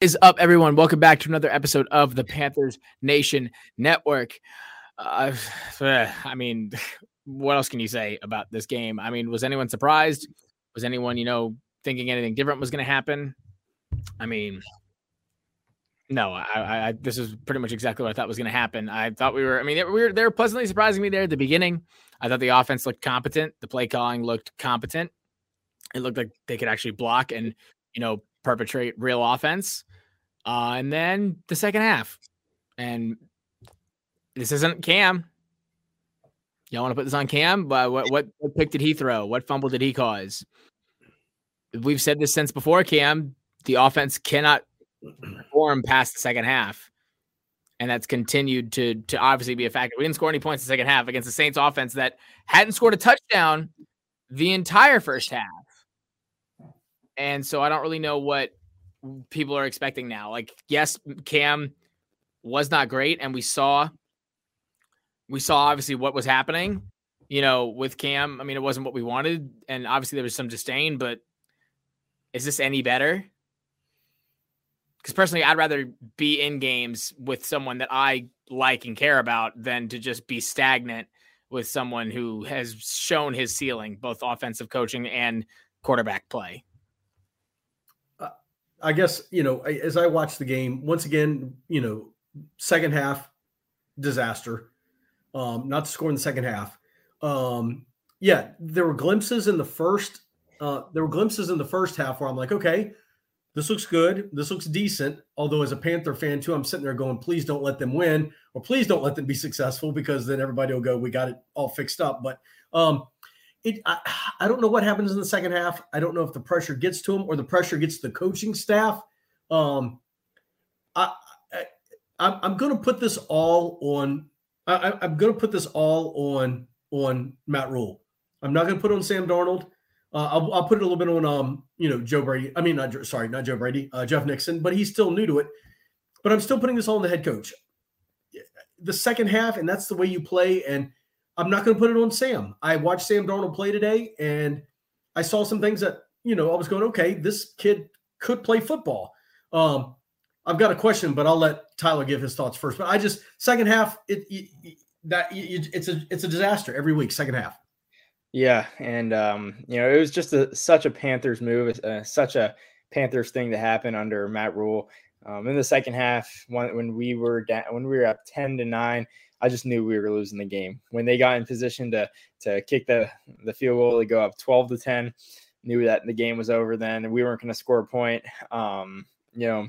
is 0.00 0.16
up, 0.22 0.36
everyone? 0.38 0.76
Welcome 0.76 0.98
back 0.98 1.20
to 1.20 1.28
another 1.28 1.50
episode 1.50 1.86
of 1.90 2.14
the 2.14 2.24
Panthers 2.24 2.78
Nation 3.02 3.50
Network. 3.76 4.32
Uh, 4.96 5.34
I 5.80 6.34
mean, 6.34 6.72
what 7.26 7.56
else 7.56 7.68
can 7.68 7.80
you 7.80 7.88
say 7.88 8.18
about 8.22 8.50
this 8.50 8.64
game? 8.64 8.98
I 8.98 9.10
mean, 9.10 9.30
was 9.30 9.44
anyone 9.44 9.68
surprised? 9.68 10.26
Was 10.74 10.84
anyone, 10.84 11.18
you 11.18 11.26
know, 11.26 11.54
thinking 11.84 12.10
anything 12.10 12.34
different 12.34 12.60
was 12.60 12.70
going 12.70 12.82
to 12.82 12.90
happen? 12.90 13.34
I 14.18 14.24
mean, 14.24 14.62
no, 16.08 16.32
I, 16.32 16.88
I, 16.88 16.92
this 16.92 17.18
is 17.18 17.36
pretty 17.44 17.60
much 17.60 17.72
exactly 17.72 18.02
what 18.02 18.10
I 18.10 18.12
thought 18.14 18.26
was 18.26 18.38
going 18.38 18.46
to 18.46 18.50
happen. 18.50 18.88
I 18.88 19.10
thought 19.10 19.34
we 19.34 19.44
were, 19.44 19.60
I 19.60 19.64
mean, 19.64 19.76
they, 19.76 19.84
we 19.84 20.02
were, 20.02 20.12
they 20.14 20.24
were 20.24 20.30
pleasantly 20.30 20.66
surprising 20.66 21.02
me 21.02 21.10
there 21.10 21.24
at 21.24 21.30
the 21.30 21.36
beginning. 21.36 21.82
I 22.22 22.28
thought 22.28 22.40
the 22.40 22.48
offense 22.48 22.86
looked 22.86 23.02
competent. 23.02 23.52
The 23.60 23.68
play 23.68 23.86
calling 23.86 24.22
looked 24.22 24.56
competent. 24.58 25.10
It 25.94 26.00
looked 26.00 26.16
like 26.16 26.30
they 26.48 26.56
could 26.56 26.68
actually 26.68 26.92
block 26.92 27.32
and, 27.32 27.54
you 27.92 28.00
know, 28.00 28.22
perpetrate 28.42 28.94
real 28.98 29.22
offense. 29.22 29.84
Uh, 30.44 30.74
and 30.78 30.92
then 30.92 31.36
the 31.48 31.56
second 31.56 31.82
half. 31.82 32.18
And 32.78 33.16
this 34.36 34.52
isn't 34.52 34.82
Cam. 34.82 35.24
Y'all 36.70 36.82
want 36.82 36.92
to 36.92 36.94
put 36.94 37.04
this 37.04 37.14
on 37.14 37.26
Cam? 37.26 37.66
But 37.66 37.90
what, 37.90 38.10
what, 38.10 38.26
what 38.38 38.54
pick 38.54 38.70
did 38.70 38.80
he 38.80 38.94
throw? 38.94 39.26
What 39.26 39.46
fumble 39.46 39.68
did 39.68 39.82
he 39.82 39.92
cause? 39.92 40.44
We've 41.78 42.00
said 42.00 42.18
this 42.18 42.32
since 42.32 42.52
before 42.52 42.84
Cam. 42.84 43.34
The 43.64 43.74
offense 43.74 44.18
cannot 44.18 44.62
perform 45.20 45.82
past 45.82 46.14
the 46.14 46.20
second 46.20 46.44
half. 46.44 46.90
And 47.78 47.90
that's 47.90 48.06
continued 48.06 48.72
to 48.72 48.96
to 49.08 49.16
obviously 49.16 49.54
be 49.54 49.64
a 49.64 49.70
factor. 49.70 49.94
We 49.96 50.04
didn't 50.04 50.16
score 50.16 50.28
any 50.28 50.38
points 50.38 50.62
in 50.62 50.66
the 50.66 50.72
second 50.72 50.86
half 50.86 51.08
against 51.08 51.26
the 51.26 51.32
Saints 51.32 51.56
offense 51.56 51.94
that 51.94 52.18
hadn't 52.46 52.72
scored 52.72 52.92
a 52.92 52.98
touchdown 52.98 53.70
the 54.28 54.52
entire 54.52 55.00
first 55.00 55.30
half. 55.30 55.44
And 57.16 57.44
so 57.44 57.62
I 57.62 57.70
don't 57.70 57.80
really 57.82 57.98
know 57.98 58.18
what 58.18 58.50
people 59.30 59.56
are 59.56 59.66
expecting 59.66 60.08
now. 60.08 60.30
Like, 60.30 60.52
yes, 60.68 60.98
Cam 61.24 61.74
was 62.42 62.70
not 62.70 62.88
great, 62.88 63.18
and 63.20 63.34
we 63.34 63.42
saw 63.42 63.88
we 65.28 65.40
saw 65.40 65.56
obviously 65.56 65.94
what 65.94 66.14
was 66.14 66.24
happening. 66.24 66.82
You 67.28 67.42
know, 67.42 67.68
with 67.68 67.96
Cam, 67.96 68.40
I 68.40 68.44
mean, 68.44 68.56
it 68.56 68.62
wasn't 68.62 68.84
what 68.84 68.94
we 68.94 69.02
wanted, 69.02 69.50
and 69.68 69.86
obviously 69.86 70.16
there 70.16 70.24
was 70.24 70.34
some 70.34 70.48
disdain. 70.48 70.98
But 70.98 71.20
is 72.32 72.44
this 72.44 72.60
any 72.60 72.82
better? 72.82 73.24
Because 74.98 75.14
personally, 75.14 75.44
I'd 75.44 75.56
rather 75.56 75.90
be 76.16 76.40
in 76.40 76.58
games 76.58 77.14
with 77.18 77.46
someone 77.46 77.78
that 77.78 77.88
I 77.90 78.26
like 78.50 78.84
and 78.84 78.96
care 78.96 79.18
about 79.18 79.52
than 79.56 79.88
to 79.88 79.98
just 79.98 80.26
be 80.26 80.40
stagnant 80.40 81.08
with 81.50 81.68
someone 81.68 82.10
who 82.10 82.44
has 82.44 82.74
shown 82.74 83.32
his 83.32 83.56
ceiling, 83.56 83.96
both 84.00 84.18
offensive 84.22 84.68
coaching 84.68 85.06
and 85.08 85.46
quarterback 85.82 86.28
play. 86.28 86.64
I 88.82 88.92
guess, 88.92 89.22
you 89.30 89.42
know, 89.42 89.60
as 89.60 89.96
I 89.96 90.06
watch 90.06 90.38
the 90.38 90.44
game, 90.44 90.84
once 90.84 91.04
again, 91.04 91.54
you 91.68 91.80
know, 91.80 92.08
second 92.56 92.92
half 92.92 93.28
disaster. 93.98 94.70
Um, 95.34 95.68
not 95.68 95.84
to 95.84 95.90
score 95.90 96.08
in 96.08 96.14
the 96.14 96.20
second 96.20 96.44
half. 96.44 96.78
Um, 97.22 97.86
yeah, 98.18 98.48
there 98.58 98.86
were 98.86 98.94
glimpses 98.94 99.48
in 99.48 99.58
the 99.58 99.64
first. 99.64 100.22
Uh, 100.60 100.82
there 100.92 101.02
were 101.04 101.10
glimpses 101.10 101.50
in 101.50 101.58
the 101.58 101.64
first 101.64 101.96
half 101.96 102.20
where 102.20 102.28
I'm 102.28 102.36
like, 102.36 102.52
okay, 102.52 102.92
this 103.54 103.70
looks 103.70 103.86
good. 103.86 104.28
This 104.32 104.50
looks 104.50 104.66
decent. 104.66 105.20
Although 105.36 105.62
as 105.62 105.72
a 105.72 105.76
Panther 105.76 106.14
fan 106.14 106.40
too, 106.40 106.54
I'm 106.54 106.64
sitting 106.64 106.84
there 106.84 106.94
going, 106.94 107.18
please 107.18 107.44
don't 107.44 107.62
let 107.62 107.78
them 107.78 107.94
win, 107.94 108.32
or 108.54 108.62
please 108.62 108.86
don't 108.86 109.02
let 109.02 109.14
them 109.14 109.26
be 109.26 109.34
successful, 109.34 109.92
because 109.92 110.26
then 110.26 110.40
everybody 110.40 110.72
will 110.72 110.80
go, 110.80 110.98
we 110.98 111.10
got 111.10 111.28
it 111.28 111.36
all 111.54 111.68
fixed 111.68 112.00
up. 112.00 112.22
But 112.22 112.40
um, 112.72 113.04
it 113.64 113.80
I, 113.84 113.98
I, 114.40 114.48
don't 114.48 114.60
know 114.60 114.68
what 114.68 114.82
happens 114.82 115.12
in 115.12 115.18
the 115.18 115.24
second 115.24 115.52
half. 115.52 115.82
I 115.92 116.00
don't 116.00 116.14
know 116.14 116.22
if 116.22 116.32
the 116.32 116.40
pressure 116.40 116.74
gets 116.74 117.02
to 117.02 117.14
him 117.14 117.24
or 117.28 117.36
the 117.36 117.44
pressure 117.44 117.76
gets 117.76 117.98
to 117.98 118.08
the 118.08 118.14
coaching 118.14 118.54
staff. 118.54 119.02
Um, 119.50 120.00
I, 120.94 121.12
I 122.18 122.38
I'm 122.42 122.56
going 122.56 122.72
to 122.72 122.82
put 122.82 123.00
this 123.00 123.16
all 123.16 123.78
on. 123.82 124.26
I, 124.66 124.98
I'm 125.02 125.16
going 125.16 125.32
to 125.32 125.38
put 125.38 125.52
this 125.52 125.66
all 125.66 126.38
on 126.38 126.66
on 126.90 127.34
Matt 127.46 127.70
Rhule. 127.70 128.02
I'm 128.42 128.52
not 128.52 128.64
going 128.64 128.76
to 128.76 128.80
put 128.80 128.92
on 128.92 129.02
Sam 129.02 129.26
Darnold. 129.26 129.66
Uh, 130.12 130.28
I'll, 130.32 130.52
I'll, 130.52 130.64
put 130.64 130.78
it 130.78 130.82
a 130.82 130.84
little 130.84 130.96
bit 130.96 131.08
on 131.08 131.24
um 131.24 131.64
you 131.78 131.88
know 131.88 132.00
Joe 132.00 132.22
Brady. 132.22 132.52
I 132.56 132.62
mean 132.62 132.76
not 132.76 133.06
sorry 133.06 133.28
not 133.28 133.44
Joe 133.44 133.56
Brady. 133.56 133.90
Uh, 133.92 134.06
Jeff 134.06 134.24
Nixon, 134.24 134.60
but 134.60 134.74
he's 134.74 134.90
still 134.90 135.10
new 135.10 135.26
to 135.26 135.38
it. 135.38 135.46
But 136.22 136.32
I'm 136.32 136.40
still 136.40 136.58
putting 136.58 136.76
this 136.76 136.88
all 136.88 136.96
on 136.96 137.02
the 137.02 137.08
head 137.08 137.24
coach. 137.24 137.52
The 138.82 138.92
second 138.92 139.28
half, 139.28 139.56
and 139.56 139.68
that's 139.68 139.86
the 139.86 139.96
way 139.96 140.06
you 140.06 140.20
play. 140.20 140.64
And 140.64 140.90
I'm 141.36 141.50
not 141.50 141.64
going 141.64 141.76
to 141.76 141.80
put 141.80 141.90
it 141.90 141.96
on 141.96 142.10
Sam. 142.10 142.54
I 142.62 142.76
watched 142.76 143.06
Sam 143.06 143.26
Darnold 143.26 143.54
play 143.54 143.72
today, 143.72 144.12
and 144.18 144.62
I 145.16 145.22
saw 145.22 145.44
some 145.44 145.60
things 145.60 145.80
that 145.80 146.02
you 146.24 146.34
know 146.34 146.52
I 146.52 146.56
was 146.56 146.68
going, 146.68 146.82
okay, 146.84 147.14
this 147.14 147.54
kid 147.58 147.88
could 148.20 148.44
play 148.44 148.60
football. 148.60 149.12
Um, 149.52 149.94
I've 150.46 150.58
got 150.58 150.72
a 150.72 150.76
question, 150.76 151.12
but 151.12 151.26
I'll 151.26 151.36
let 151.36 151.76
Tyler 151.76 152.04
give 152.04 152.22
his 152.22 152.34
thoughts 152.34 152.56
first. 152.56 152.78
But 152.78 152.88
I 152.88 152.98
just 152.98 153.20
second 153.38 153.66
half, 153.66 153.98
it, 154.08 154.24
it 154.30 154.78
that 155.04 155.28
it's 155.32 155.88
a 155.88 156.02
it's 156.10 156.24
a 156.24 156.28
disaster 156.28 156.74
every 156.74 156.92
week. 156.92 157.12
Second 157.12 157.34
half. 157.34 157.58
Yeah, 158.32 158.66
and 158.78 159.12
um, 159.12 159.64
you 159.66 159.78
know 159.78 159.90
it 159.90 159.98
was 159.98 160.10
just 160.10 160.32
a, 160.32 160.54
such 160.54 160.86
a 160.86 160.90
Panthers 160.90 161.40
move, 161.40 161.78
uh, 161.80 162.04
such 162.04 162.36
a 162.36 162.54
Panthers 162.92 163.30
thing 163.30 163.50
to 163.50 163.58
happen 163.58 163.94
under 163.94 164.28
Matt 164.28 164.56
Rhule. 164.56 164.88
Um, 165.26 165.46
in 165.48 165.56
the 165.56 165.64
second 165.64 165.94
half, 165.94 166.28
when, 166.48 166.74
when 166.74 166.94
we 166.94 167.14
were 167.14 167.44
down, 167.44 167.64
when 167.70 167.86
we 167.86 167.98
were 167.98 168.06
up 168.06 168.20
ten 168.26 168.56
to 168.58 168.64
nine, 168.64 169.06
I 169.42 169.48
just 169.48 169.66
knew 169.66 169.84
we 169.84 169.98
were 169.98 170.10
losing 170.10 170.38
the 170.38 170.44
game. 170.44 170.80
When 170.90 171.04
they 171.04 171.18
got 171.18 171.36
in 171.36 171.46
position 171.46 171.90
to 171.92 172.08
to 172.40 172.60
kick 172.62 172.86
the 172.86 173.10
the 173.44 173.52
field 173.52 173.78
goal 173.78 173.98
to 173.98 174.06
go 174.06 174.22
up 174.22 174.36
12 174.38 174.70
to 174.70 174.78
10, 174.78 175.14
knew 175.64 175.84
that 175.84 176.02
the 176.06 176.12
game 176.12 176.36
was 176.36 176.50
over 176.50 176.76
then 176.76 177.04
and 177.04 177.12
we 177.12 177.22
weren't 177.22 177.40
going 177.40 177.52
to 177.52 177.58
score 177.58 177.80
a 177.80 177.86
point. 177.86 178.24
Um, 178.50 179.06
you 179.32 179.46
know, 179.46 179.68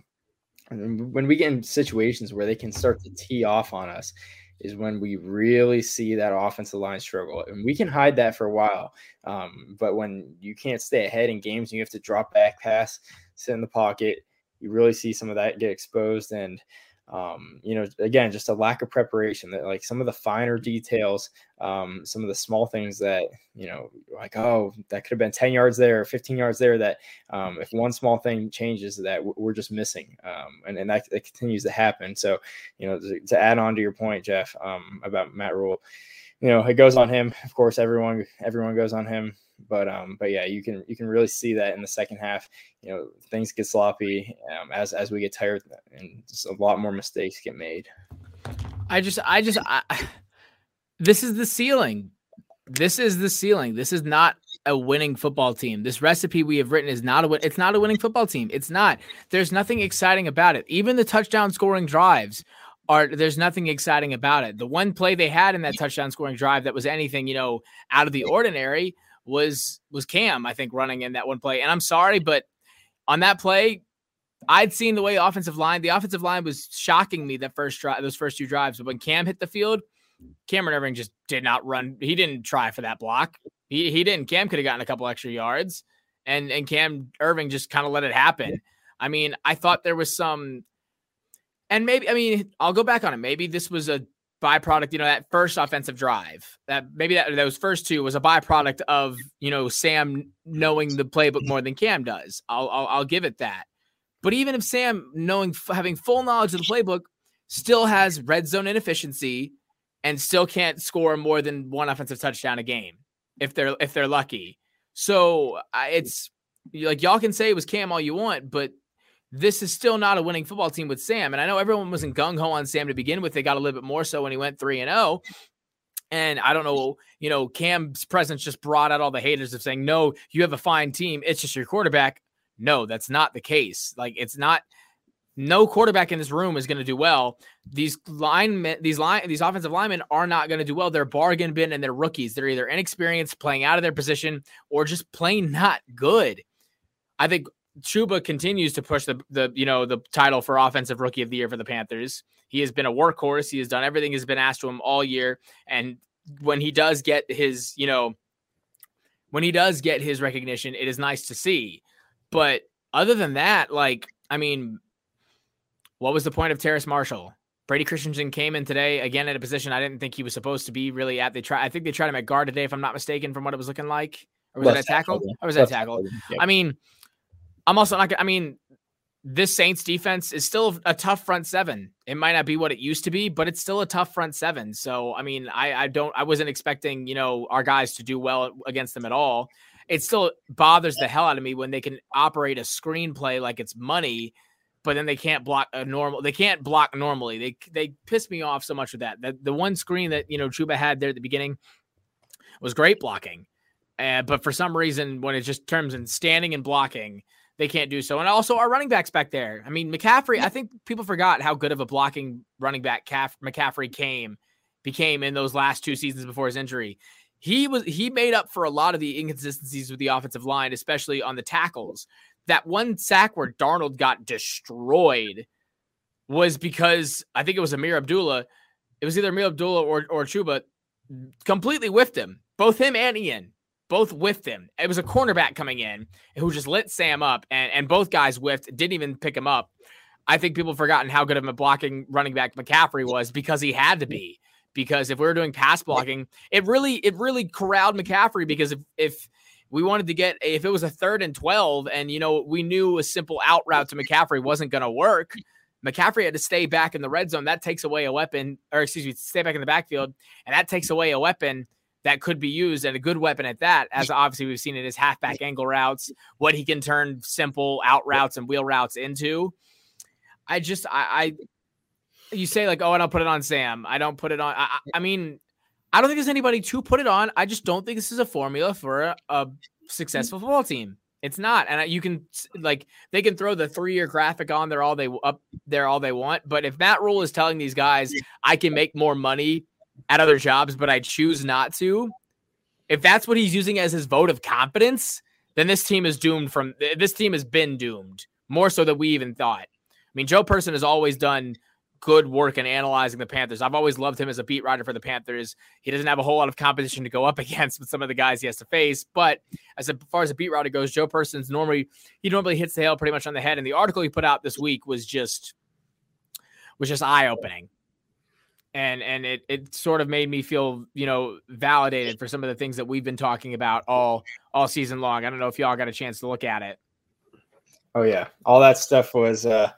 when 0.70 1.28
we 1.28 1.36
get 1.36 1.52
in 1.52 1.64
situations 1.64 2.34
where 2.34 2.46
they 2.46 2.56
can 2.56 2.72
start 2.72 3.04
to 3.04 3.10
tee 3.12 3.44
off 3.44 3.74
on 3.74 3.90
us 3.90 4.14
is 4.62 4.76
when 4.76 5.00
we 5.00 5.16
really 5.16 5.82
see 5.82 6.16
that 6.16 6.36
offensive 6.36 6.80
line 6.80 7.00
struggle. 7.00 7.44
And 7.48 7.66
we 7.66 7.76
can 7.76 7.88
hide 7.88 8.16
that 8.18 8.36
for 8.36 8.46
a 8.46 8.52
while. 8.52 8.94
Um, 9.26 9.76
but 9.80 9.96
when 9.96 10.36
you 10.40 10.56
can't 10.56 10.82
stay 10.82 11.06
ahead 11.06 11.30
in 11.30 11.42
games 11.42 11.72
and 11.72 11.78
you 11.78 11.82
have 11.82 11.90
to 11.90 12.00
drop 12.00 12.34
back 12.34 12.60
pass, 12.62 13.00
sit 13.36 13.54
in 13.54 13.62
the 13.62 13.68
pocket, 13.68 14.20
you 14.60 14.72
really 14.72 14.94
see 14.94 15.14
some 15.14 15.30
of 15.30 15.36
that 15.36 15.60
get 15.60 15.72
exposed. 15.72 16.32
And 16.32 16.62
um, 17.12 17.60
you 17.62 17.76
know, 17.76 17.86
again, 18.00 18.32
just 18.32 18.48
a 18.48 18.54
lack 18.54 18.82
of 18.82 18.90
preparation 18.90 19.52
that 19.52 19.66
like 19.66 19.84
some 19.84 20.00
of 20.00 20.06
the 20.06 20.14
finer 20.14 20.58
details, 20.58 21.30
um, 21.60 22.02
some 22.06 22.22
of 22.22 22.30
the 22.30 22.36
small 22.36 22.66
things 22.66 22.98
that, 23.00 23.24
you 23.54 23.68
know, 23.68 23.92
like, 24.16 24.38
oh, 24.38 24.74
that 24.88 25.04
could 25.04 25.12
have 25.12 25.20
been 25.20 25.32
10 25.32 25.52
yards 25.52 25.76
there, 25.76 26.06
15 26.06 26.38
yards 26.38 26.58
there, 26.58 26.78
that 26.78 27.00
um, 27.30 27.58
if 27.60 27.74
one 27.74 27.92
small 27.92 28.18
thing 28.18 28.50
changes 28.50 28.96
that 28.96 29.22
we're 29.24 29.54
just 29.54 29.72
missing. 29.72 30.16
Um, 30.24 30.62
and, 30.66 30.78
and 30.78 30.90
that, 30.90 31.10
that, 31.10 31.26
continues 31.26 31.64
to 31.64 31.70
happen. 31.70 32.16
So, 32.16 32.38
you 32.78 32.88
know, 32.88 32.98
to, 32.98 33.20
to 33.20 33.38
add 33.38 33.58
on 33.58 33.76
to 33.76 33.82
your 33.82 33.92
point, 33.92 34.24
Jeff, 34.24 34.56
um, 34.64 35.02
about 35.04 35.36
Matt 35.36 35.56
Rhule, 35.56 35.82
you 36.40 36.48
know, 36.48 36.62
it 36.64 36.76
goes 36.76 36.96
on 36.96 37.10
him. 37.10 37.34
Of 37.44 37.54
course, 37.54 37.78
everyone, 37.78 38.26
everyone 38.44 38.76
goes 38.76 38.94
on 38.94 39.06
him. 39.06 39.36
But 39.70 39.88
um, 39.88 40.18
but 40.20 40.32
yeah, 40.32 40.46
you 40.46 40.64
can 40.64 40.84
you 40.88 40.96
can 40.96 41.08
really 41.08 41.28
see 41.28 41.54
that 41.56 41.76
in 41.76 41.82
the 41.82 41.88
second 41.88 42.18
half. 42.18 42.50
You 42.82 42.92
know, 42.92 43.08
things 43.30 43.52
get 43.52 43.68
sloppy 43.68 44.36
um, 44.52 44.72
as 44.72 44.94
as 44.94 45.12
we 45.12 45.20
get 45.20 45.34
tired, 45.34 45.64
and 45.94 46.24
just 46.28 46.46
a 46.46 46.54
lot 46.54 46.80
more 46.80 46.92
mistakes 46.92 47.42
get 47.42 47.56
made. 47.56 47.88
I 48.90 49.02
just 49.02 49.20
I 49.24 49.42
just 49.42 49.58
I, 49.66 49.82
this 51.00 51.24
is 51.24 51.36
the 51.36 51.46
ceiling. 51.46 52.12
This 52.68 53.00
is 53.00 53.18
the 53.18 53.30
ceiling. 53.30 53.76
This 53.76 53.92
is 53.92 54.04
not 54.04 54.38
a 54.66 54.78
winning 54.78 55.16
football 55.16 55.54
team. 55.54 55.84
This 55.84 56.02
recipe 56.02 56.44
we 56.44 56.58
have 56.58 56.72
written 56.72 56.90
is 56.90 57.02
not 57.02 57.26
a 57.26 57.34
it's 57.46 57.58
not 57.58 57.76
a 57.76 57.80
winning 57.80 57.98
football 57.98 58.28
team. 58.28 58.50
It's 58.54 58.70
not. 58.70 59.00
There's 59.30 59.52
nothing 59.52 59.80
exciting 59.80 60.28
about 60.28 60.56
it. 60.56 60.66
Even 60.68 60.96
the 60.96 61.04
touchdown 61.04 61.52
scoring 61.52 61.86
drives 61.86 62.44
are 62.90 63.08
there's 63.08 63.38
nothing 63.38 63.68
exciting 63.68 64.14
about 64.14 64.44
it. 64.44 64.58
The 64.58 64.68
one 64.68 64.94
play 64.94 65.16
they 65.16 65.30
had 65.30 65.56
in 65.56 65.62
that 65.64 65.78
touchdown 65.78 66.12
scoring 66.12 66.36
drive 66.36 66.66
that 66.66 66.74
was 66.74 66.86
anything, 66.86 67.28
you 67.28 67.34
know, 67.34 67.62
out 67.90 68.08
of 68.08 68.14
the 68.14 68.26
ordinary 68.26 68.96
was 69.26 69.80
was 69.92 70.06
Cam, 70.06 70.46
I 70.46 70.54
think, 70.54 70.74
running 70.74 71.02
in 71.04 71.14
that 71.14 71.28
one 71.28 71.40
play. 71.40 71.62
And 71.62 71.72
I'm 71.72 71.80
sorry, 71.80 72.20
but 72.20 72.44
on 73.08 73.22
that 73.22 73.40
play, 73.40 73.84
I'd 74.48 74.74
seen 74.74 74.96
the 74.96 75.02
way 75.02 75.18
offensive 75.18 75.58
line, 75.58 75.82
the 75.82 75.90
offensive 75.90 76.22
line 76.22 76.44
was 76.44 76.68
shocking 76.72 77.28
me 77.28 77.38
that 77.38 77.56
first 77.56 77.80
drive, 77.80 78.02
those 78.02 78.16
first 78.16 78.38
two 78.38 78.48
drives. 78.48 78.78
But 78.78 78.88
when 78.88 79.00
Cam 79.00 79.26
hit 79.26 79.40
the 79.40 79.48
field, 79.48 79.82
Cameron 80.48 80.82
Erving 80.82 80.96
just 80.96 81.12
did 81.28 81.44
not 81.44 81.66
run. 81.66 81.98
He 82.00 82.16
didn't 82.16 82.44
try 82.44 82.72
for 82.72 82.82
that 82.82 83.00
block. 83.00 83.38
He 83.70 83.92
he 83.92 84.04
didn't. 84.04 84.28
Cam 84.28 84.50
could 84.50 84.60
have 84.60 84.64
gotten 84.64 84.82
a 84.82 84.86
couple 84.86 85.08
extra 85.08 85.32
yards, 85.32 85.84
and 86.26 86.52
and 86.52 86.68
Cam 86.68 87.12
Erving 87.22 87.50
just 87.50 87.70
kind 87.70 87.86
of 87.86 87.92
let 87.92 88.04
it 88.04 88.14
happen. 88.14 88.62
I 89.00 89.08
mean, 89.08 89.36
I 89.44 89.56
thought 89.56 89.84
there 89.84 89.96
was 89.96 90.16
some, 90.16 90.64
and 91.70 91.86
maybe 91.86 92.10
I 92.10 92.14
mean 92.14 92.52
I'll 92.60 92.74
go 92.74 92.84
back 92.84 93.04
on 93.04 93.14
it. 93.14 93.18
Maybe 93.18 93.48
this 93.48 93.72
was 93.72 93.90
a 93.90 94.06
byproduct, 94.42 94.92
you 94.92 95.00
know, 95.00 95.06
that 95.06 95.26
first 95.32 95.58
offensive 95.58 95.98
drive, 95.98 96.46
that 96.68 96.88
maybe 96.94 97.16
that 97.16 97.36
those 97.36 97.58
first 97.58 97.88
two 97.88 98.04
was 98.04 98.16
a 98.16 98.20
byproduct 98.20 98.82
of, 98.88 99.18
you 99.40 99.52
know, 99.52 99.70
Sam 99.70 100.32
knowing 100.46 100.98
the 100.98 101.06
playbook 101.06 101.48
more 101.48 101.62
than 101.62 101.76
Cam 101.76 102.04
does. 102.04 102.42
I'll, 102.50 102.70
I'll, 102.70 102.88
I'll 102.88 103.06
give 103.06 103.24
it 103.24 103.38
that. 103.38 103.66
But 104.24 104.34
even 104.34 104.56
if 104.56 104.64
Sam 104.64 105.12
knowing, 105.14 105.56
having 105.68 105.96
full 105.96 106.24
knowledge 106.24 106.54
of 106.54 106.62
the 106.62 106.66
playbook, 106.66 107.02
still 107.48 107.86
has 107.86 108.22
red 108.22 108.48
zone 108.48 108.68
inefficiency 108.68 109.54
and 110.04 110.20
still 110.20 110.48
can't 110.48 110.82
score 110.82 111.18
more 111.18 111.42
than 111.42 111.70
one 111.70 111.90
offensive 111.90 112.20
touchdown 112.20 112.60
a 112.60 112.64
game 112.64 112.96
if 113.40 113.54
they're 113.54 113.76
if 113.80 113.94
they're 113.94 114.08
lucky. 114.08 114.58
So 114.94 115.60
it's 115.76 116.32
like 116.74 117.02
y'all 117.02 117.20
can 117.20 117.34
say 117.34 117.50
it 117.50 117.56
was 117.56 117.66
Cam 117.66 117.92
all 117.92 118.00
you 118.00 118.14
want, 118.14 118.50
but 118.50 118.72
this 119.32 119.64
is 119.64 119.74
still 119.74 119.98
not 119.98 120.18
a 120.18 120.22
winning 120.22 120.46
football 120.46 120.70
team 120.70 120.88
with 120.88 121.02
Sam. 121.02 121.34
And 121.34 121.42
I 121.42 121.48
know 121.48 121.58
everyone 121.58 121.92
wasn't 121.92 122.16
gung 122.16 122.38
ho 122.40 122.52
on 122.52 122.66
Sam 122.66 122.88
to 122.88 122.94
begin 122.94 123.22
with. 123.22 123.34
They 123.34 123.44
got 123.44 123.58
a 123.58 123.60
little 123.60 123.80
bit 123.80 123.88
more 123.88 124.04
so 124.04 124.24
when 124.24 124.32
he 124.32 124.38
went 124.38 124.60
3 124.60 124.82
and 124.82 124.90
0. 124.90 125.22
And 126.12 126.40
I 126.42 126.52
don't 126.54 126.66
know, 126.66 126.98
you 127.20 127.30
know, 127.30 127.48
Cam's 127.48 128.04
presence 128.04 128.44
just 128.44 128.62
brought 128.62 128.92
out 128.92 129.00
all 129.00 129.12
the 129.12 129.22
haters 129.22 129.54
of 129.54 129.62
saying, 129.62 129.86
no, 129.86 130.14
you 130.32 130.42
have 130.42 130.52
a 130.52 130.58
fine 130.58 130.92
team. 130.92 131.24
It's 131.26 131.40
just 131.40 131.56
your 131.56 131.66
quarterback. 131.66 132.22
No, 132.60 132.86
that's 132.86 133.10
not 133.10 133.34
the 133.34 133.40
case. 133.40 133.94
Like, 133.98 134.16
it's 134.18 134.38
not, 134.38 134.64
no 135.38 135.66
quarterback 135.66 136.12
in 136.12 136.20
this 136.20 136.30
room 136.30 136.58
is 136.58 136.68
going 136.68 136.78
to 136.78 136.84
do 136.84 136.98
well. 136.98 137.40
These 137.66 137.98
linemen, 138.08 138.78
these 138.82 139.00
line, 139.00 139.26
these 139.28 139.40
offensive 139.40 139.72
linemen 139.72 140.04
are 140.12 140.28
not 140.28 140.50
going 140.50 140.60
to 140.60 140.66
do 140.66 140.76
well. 140.76 140.92
They're 140.92 141.06
bargain 141.06 141.54
bin 141.54 141.72
and 141.72 141.82
they're 141.82 141.94
rookies. 141.94 142.34
They're 142.34 142.50
either 142.50 142.68
inexperienced, 142.68 143.40
playing 143.40 143.64
out 143.64 143.78
of 143.78 143.82
their 143.82 143.94
position, 143.94 144.44
or 144.70 144.84
just 144.84 145.10
plain 145.14 145.52
not 145.52 145.80
good. 145.96 146.42
I 147.18 147.30
think 147.30 147.48
Chuba 147.80 148.24
continues 148.24 148.74
to 148.74 148.82
push 148.82 149.06
the 149.06 149.20
the 149.30 149.52
you 149.56 149.66
know 149.66 149.86
the 149.86 150.00
title 150.12 150.42
for 150.42 150.58
offensive 150.58 151.00
rookie 151.00 151.22
of 151.22 151.30
the 151.30 151.38
year 151.38 151.48
for 151.48 151.58
the 151.58 151.64
Panthers. 151.64 152.24
He 152.50 152.60
has 152.60 152.72
been 152.72 152.86
a 152.86 152.92
workhorse. 152.92 153.50
He 153.50 153.60
has 153.60 153.70
done 153.70 153.84
everything 153.86 154.12
has 154.12 154.26
been 154.26 154.38
asked 154.38 154.60
to 154.62 154.68
him 154.68 154.82
all 154.82 155.04
year. 155.06 155.40
And 155.68 155.98
when 156.42 156.60
he 156.60 156.70
does 156.70 157.02
get 157.02 157.24
his, 157.32 157.74
you 157.78 157.88
know, 157.88 158.16
when 159.30 159.42
he 159.42 159.54
does 159.54 159.80
get 159.80 160.02
his 160.02 160.22
recognition, 160.22 160.76
it 160.76 160.90
is 160.90 161.00
nice 161.00 161.28
to 161.28 161.36
see. 161.36 161.82
But 162.30 162.64
other 162.94 163.16
than 163.16 163.36
that, 163.36 163.72
like, 163.72 164.08
I 164.30 164.36
mean, 164.36 164.80
what 166.00 166.14
was 166.14 166.26
the 166.26 166.32
point 166.32 166.52
of 166.52 166.60
Terrace 166.60 166.86
Marshall? 166.86 167.34
Brady 167.68 167.86
Christensen 167.86 168.32
came 168.32 168.58
in 168.58 168.66
today 168.66 169.00
again 169.00 169.30
at 169.30 169.38
a 169.38 169.40
position 169.40 169.72
I 169.72 169.80
didn't 169.80 170.00
think 170.00 170.14
he 170.14 170.24
was 170.24 170.34
supposed 170.34 170.66
to 170.66 170.74
be 170.74 170.92
really 170.92 171.22
at. 171.22 171.34
They 171.34 171.42
try, 171.42 171.64
I 171.64 171.70
think 171.70 171.86
they 171.86 171.94
tried 171.94 172.10
him 172.10 172.16
at 172.16 172.26
guard 172.26 172.48
today, 172.48 172.66
if 172.66 172.74
I'm 172.74 172.82
not 172.82 172.94
mistaken, 172.94 173.34
from 173.34 173.46
what 173.46 173.54
it 173.54 173.58
was 173.58 173.70
looking 173.70 173.88
like. 173.88 174.28
Or 174.56 174.60
was 174.60 174.66
Left 174.66 174.76
that 174.76 174.84
a 174.84 174.88
tackle? 174.88 175.20
tackle? 175.20 175.36
Or 175.42 175.46
was 175.46 175.56
that 175.56 175.70
a 175.70 175.72
tackle? 175.72 176.04
Yep. 176.04 176.40
I 176.42 176.46
mean, 176.46 176.76
I'm 177.68 177.78
also 177.78 177.98
not. 177.98 178.12
I 178.20 178.24
mean, 178.24 178.58
this 179.24 179.56
Saints 179.56 179.84
defense 179.84 180.34
is 180.34 180.46
still 180.46 180.80
a 180.86 180.94
tough 180.94 181.26
front 181.26 181.46
seven. 181.46 181.92
It 182.08 182.16
might 182.16 182.34
not 182.34 182.46
be 182.46 182.58
what 182.58 182.72
it 182.72 182.80
used 182.80 183.04
to 183.04 183.12
be, 183.12 183.30
but 183.30 183.48
it's 183.48 183.62
still 183.62 183.82
a 183.82 183.86
tough 183.86 184.14
front 184.14 184.36
seven. 184.36 184.74
So, 184.74 185.14
I 185.14 185.22
mean, 185.22 185.48
I, 185.48 185.74
I 185.74 185.88
don't, 185.88 186.14
I 186.16 186.24
wasn't 186.24 186.50
expecting, 186.50 187.06
you 187.08 187.16
know, 187.16 187.48
our 187.50 187.62
guys 187.62 187.96
to 187.96 188.04
do 188.04 188.18
well 188.18 188.52
against 188.66 188.94
them 188.94 189.06
at 189.06 189.12
all. 189.12 189.50
It 189.88 190.02
still 190.02 190.32
bothers 190.50 190.96
the 190.96 191.08
hell 191.08 191.26
out 191.26 191.38
of 191.38 191.44
me 191.44 191.54
when 191.54 191.70
they 191.70 191.82
can 191.82 192.00
operate 192.14 192.58
a 192.58 192.62
screenplay 192.62 193.40
like 193.40 193.60
it's 193.60 193.76
money, 193.76 194.34
but 194.84 194.96
then 194.96 195.06
they 195.06 195.16
can't 195.16 195.44
block 195.44 195.68
a 195.74 195.86
normal. 195.86 196.22
They 196.22 196.32
can't 196.32 196.64
block 196.64 196.96
normally. 196.96 197.38
They 197.38 197.58
they 197.72 197.94
piss 198.08 198.30
me 198.30 198.42
off 198.42 198.64
so 198.64 198.74
much 198.74 198.94
with 198.94 199.02
that. 199.02 199.22
The 199.22 199.38
the 199.42 199.54
one 199.54 199.76
screen 199.76 200.12
that 200.12 200.26
you 200.30 200.38
know 200.38 200.50
Chuba 200.50 200.76
had 200.76 201.00
there 201.00 201.10
at 201.10 201.16
the 201.16 201.22
beginning 201.22 201.58
was 202.62 202.74
great 202.74 203.00
blocking, 203.00 203.46
uh, 204.00 204.22
but 204.22 204.44
for 204.44 204.52
some 204.52 204.78
reason 204.78 205.20
when 205.20 205.36
it 205.36 205.42
just 205.42 205.68
terms 205.68 205.94
in 205.94 206.08
standing 206.08 206.54
and 206.54 206.64
blocking 206.64 207.24
they 207.62 207.68
can't 207.68 207.92
do 207.92 208.02
so. 208.02 208.18
And 208.18 208.28
also 208.28 208.58
our 208.58 208.68
running 208.68 208.90
backs 208.90 209.12
back 209.12 209.30
there. 209.30 209.64
I 209.64 209.70
mean, 209.70 209.94
McCaffrey, 209.94 210.40
I 210.42 210.50
think 210.50 210.72
people 210.88 211.06
forgot 211.06 211.44
how 211.44 211.54
good 211.54 211.72
of 211.72 211.80
a 211.80 211.86
blocking 211.86 212.44
running 212.58 212.82
back 212.82 213.06
McCaffrey 213.06 213.94
came, 213.94 214.40
became 214.82 215.22
in 215.22 215.36
those 215.36 215.54
last 215.54 215.84
two 215.84 215.96
seasons 215.96 216.26
before 216.26 216.48
his 216.48 216.56
injury. 216.56 216.98
He 217.38 217.68
was 217.68 217.84
he 217.84 218.10
made 218.10 218.34
up 218.34 218.52
for 218.52 218.64
a 218.64 218.72
lot 218.72 218.96
of 218.96 219.00
the 219.00 219.20
inconsistencies 219.20 219.92
with 219.92 220.00
the 220.00 220.08
offensive 220.08 220.44
line, 220.44 220.74
especially 220.74 221.22
on 221.22 221.36
the 221.36 221.44
tackles. 221.44 222.08
That 222.48 222.66
one 222.66 222.98
sack 222.98 223.38
where 223.38 223.52
Darnold 223.52 223.96
got 223.96 224.26
destroyed 224.26 225.46
was 226.28 226.58
because 226.58 227.24
I 227.36 227.44
think 227.44 227.58
it 227.58 227.62
was 227.62 227.74
Ameer 227.74 227.98
Abdullah. 227.98 228.46
It 229.02 229.06
was 229.06 229.20
either 229.20 229.32
Ameer 229.32 229.46
Abdullah 229.46 229.84
or 229.84 230.08
or 230.10 230.26
Chuba 230.26 230.62
completely 231.46 231.90
whiffed 231.90 232.18
him. 232.18 232.40
Both 232.58 232.80
him 232.80 232.96
and 232.96 233.16
Ian 233.16 233.54
both 233.92 234.12
whiffed 234.12 234.46
him. 234.46 234.70
It 234.80 234.88
was 234.88 234.98
a 234.98 235.04
cornerback 235.04 235.54
coming 235.54 235.80
in 235.80 236.08
who 236.38 236.50
just 236.54 236.66
lit 236.66 236.90
Sam 236.90 237.22
up, 237.22 237.46
and, 237.52 237.70
and 237.74 237.90
both 237.90 238.10
guys 238.10 238.38
whiffed, 238.38 238.74
didn't 238.74 238.94
even 238.94 239.18
pick 239.18 239.36
him 239.36 239.48
up. 239.48 239.70
I 240.26 240.38
think 240.38 240.56
people 240.56 240.72
have 240.72 240.78
forgotten 240.78 241.10
how 241.10 241.26
good 241.26 241.36
of 241.36 241.46
a 241.46 241.52
blocking 241.52 242.06
running 242.10 242.34
back 242.34 242.56
McCaffrey 242.56 243.06
was 243.06 243.34
because 243.34 243.60
he 243.60 243.74
had 243.74 244.00
to 244.00 244.08
be. 244.08 244.40
Because 244.74 245.10
if 245.10 245.20
we 245.20 245.26
were 245.26 245.34
doing 245.34 245.52
pass 245.52 245.84
blocking, 245.84 246.28
it 246.52 246.66
really 246.66 246.96
it 246.96 247.18
really 247.18 247.44
corralled 247.44 247.98
McCaffrey 247.98 248.48
because 248.48 248.72
if 248.72 248.80
if 248.96 249.30
we 249.72 249.84
wanted 249.84 250.08
to 250.08 250.14
get 250.14 250.38
if 250.42 250.64
it 250.64 250.70
was 250.70 250.84
a 250.84 250.90
third 250.90 251.22
and 251.22 251.36
12 251.36 251.90
and 251.92 252.10
you 252.10 252.22
know 252.22 252.46
we 252.48 252.64
knew 252.64 252.98
a 252.98 253.04
simple 253.04 253.42
out 253.46 253.64
route 253.68 253.90
to 253.90 253.98
McCaffrey 253.98 254.42
wasn't 254.42 254.72
going 254.72 254.84
to 254.84 254.90
work, 254.90 255.34
McCaffrey 255.86 256.24
had 256.24 256.34
to 256.36 256.40
stay 256.40 256.66
back 256.66 256.96
in 256.96 257.02
the 257.02 257.10
red 257.10 257.30
zone. 257.30 257.44
That 257.44 257.62
takes 257.62 257.84
away 257.84 258.06
a 258.06 258.14
weapon, 258.14 258.58
or 258.72 258.84
excuse 258.84 259.06
me, 259.06 259.12
stay 259.18 259.44
back 259.44 259.56
in 259.56 259.60
the 259.60 259.68
backfield, 259.68 260.14
and 260.46 260.54
that 260.54 260.70
takes 260.70 260.90
away 260.90 261.12
a 261.12 261.20
weapon 261.20 261.68
that 262.04 262.22
could 262.22 262.40
be 262.40 262.50
used 262.50 262.86
and 262.86 262.96
a 262.96 263.00
good 263.00 263.18
weapon 263.18 263.46
at 263.46 263.60
that, 263.60 263.88
as 263.92 264.10
obviously 264.10 264.48
we've 264.48 264.60
seen 264.60 264.76
in 264.76 264.86
his 264.86 264.96
halfback 264.96 265.42
angle 265.42 265.68
routes, 265.68 266.12
what 266.38 266.56
he 266.56 266.66
can 266.66 266.82
turn 266.82 267.22
simple 267.22 267.82
out 267.86 268.06
routes 268.06 268.38
and 268.38 268.48
wheel 268.48 268.64
routes 268.64 268.98
into. 268.98 269.54
I 270.48 270.60
just, 270.60 270.86
I, 270.88 271.34
I 272.32 272.36
you 272.36 272.48
say 272.48 272.68
like, 272.68 272.82
oh, 272.82 272.94
and 272.94 273.02
I 273.02 273.06
don't 273.06 273.12
put 273.12 273.22
it 273.22 273.28
on 273.28 273.44
Sam. 273.44 273.86
I 273.88 273.98
don't 273.98 274.18
put 274.18 274.32
it 274.32 274.40
on. 274.40 274.54
I, 274.58 274.80
I 274.94 275.00
mean, 275.00 275.40
I 275.94 276.02
don't 276.02 276.10
think 276.10 276.18
there's 276.18 276.28
anybody 276.28 276.62
to 276.62 276.82
put 276.82 277.00
it 277.00 277.08
on. 277.08 277.32
I 277.36 277.46
just 277.46 277.66
don't 277.66 277.86
think 277.86 277.98
this 277.98 278.12
is 278.12 278.20
a 278.20 278.26
formula 278.26 278.74
for 278.74 279.02
a, 279.02 279.16
a 279.30 279.48
successful 279.88 280.40
mm-hmm. 280.40 280.48
football 280.48 280.64
team. 280.64 280.98
It's 281.22 281.38
not, 281.38 281.68
and 281.70 281.88
you 281.92 282.02
can 282.02 282.26
like 282.58 282.88
they 283.12 283.22
can 283.22 283.38
throw 283.38 283.54
the 283.54 283.68
three 283.68 283.94
year 283.94 284.08
graphic 284.08 284.50
on 284.50 284.70
there 284.70 284.82
all 284.82 284.96
they 284.96 285.08
up 285.24 285.40
there 285.68 285.86
all 285.86 286.00
they 286.00 286.12
want. 286.12 286.42
But 286.50 286.66
if 286.66 286.80
Matt 286.80 287.02
Rhule 287.02 287.22
is 287.22 287.32
telling 287.32 287.60
these 287.60 287.76
guys 287.76 288.12
I 288.44 288.56
can 288.56 288.74
make 288.74 288.96
more 288.96 289.14
money 289.14 289.66
at 290.12 290.20
other 290.20 290.38
jobs, 290.38 290.76
but 290.76 290.90
I 290.90 291.00
choose 291.00 291.46
not 291.46 291.74
to. 291.76 292.12
If 292.90 293.02
that's 293.02 293.30
what 293.30 293.38
he's 293.38 293.56
using 293.56 293.80
as 293.80 293.94
his 293.94 294.06
vote 294.06 294.30
of 294.30 294.42
confidence, 294.42 295.22
then 295.56 295.68
this 295.68 295.86
team 295.86 296.06
is 296.06 296.20
doomed 296.20 296.52
from 296.52 296.76
this 296.98 297.14
team 297.14 297.32
has 297.32 297.46
been 297.46 297.78
doomed 297.78 298.26
more 298.50 298.70
so 298.70 298.84
than 298.84 298.98
we 298.98 299.08
even 299.10 299.34
thought. 299.34 299.62
I 299.62 300.14
mean, 300.14 300.28
Joe 300.28 300.44
Person 300.44 300.74
has 300.74 300.84
always 300.84 301.16
done 301.16 301.56
good 302.02 302.28
work 302.28 302.58
in 302.58 302.66
analyzing 302.66 303.20
the 303.20 303.26
Panthers. 303.26 303.62
I've 303.62 303.74
always 303.74 303.98
loved 303.98 304.20
him 304.20 304.28
as 304.28 304.38
a 304.38 304.44
beat 304.44 304.66
writer 304.66 304.84
for 304.84 304.92
the 304.92 305.00
Panthers. 305.00 305.56
He 305.82 305.92
doesn't 305.92 306.08
have 306.08 306.20
a 306.20 306.24
whole 306.24 306.38
lot 306.38 306.50
of 306.50 306.58
competition 306.58 307.06
to 307.06 307.10
go 307.10 307.24
up 307.24 307.40
against 307.46 307.80
with 307.80 307.88
some 307.88 308.02
of 308.02 308.10
the 308.10 308.14
guys 308.14 308.42
he 308.42 308.48
has 308.48 308.58
to 308.58 308.66
face. 308.66 309.06
But 309.14 309.40
as, 309.78 309.90
far 310.12 310.24
as 310.24 310.30
a 310.30 310.36
beat 310.36 310.52
writer 310.52 310.68
goes, 310.68 310.92
Joe 310.92 311.08
Person's 311.08 311.50
normally 311.50 311.88
he 312.22 312.30
normally 312.30 312.58
hits 312.58 312.74
the 312.74 312.82
hail 312.82 312.98
pretty 312.98 313.14
much 313.14 313.28
on 313.28 313.34
the 313.34 313.40
head. 313.40 313.58
And 313.58 313.66
the 313.66 313.74
article 313.74 314.02
he 314.02 314.10
put 314.10 314.26
out 314.26 314.44
this 314.44 314.60
week 314.60 314.86
was 314.86 315.06
just 315.06 315.54
was 316.80 316.90
just 316.90 317.02
eye 317.02 317.28
opening 317.30 317.70
and 318.74 319.04
and 319.04 319.26
it 319.26 319.42
it 319.50 319.74
sort 319.76 320.02
of 320.02 320.08
made 320.08 320.30
me 320.30 320.42
feel 320.42 320.86
you 320.94 321.06
know 321.06 321.40
validated 321.50 322.18
for 322.18 322.28
some 322.28 322.44
of 322.44 322.50
the 322.50 322.56
things 322.56 322.78
that 322.78 322.86
we've 322.86 323.04
been 323.04 323.18
talking 323.18 323.54
about 323.54 323.84
all 323.88 324.24
all 324.54 324.68
season 324.68 325.02
long. 325.02 325.26
I 325.26 325.30
don't 325.30 325.40
know 325.40 325.48
if 325.48 325.60
y'all 325.60 325.76
got 325.76 325.88
a 325.88 325.94
chance 325.94 326.20
to 326.20 326.28
look 326.28 326.44
at 326.44 326.62
it. 326.62 326.80
Oh 327.96 328.04
yeah, 328.04 328.28
all 328.46 328.62
that 328.62 328.78
stuff 328.78 329.14
was 329.14 329.46
uh, 329.46 329.72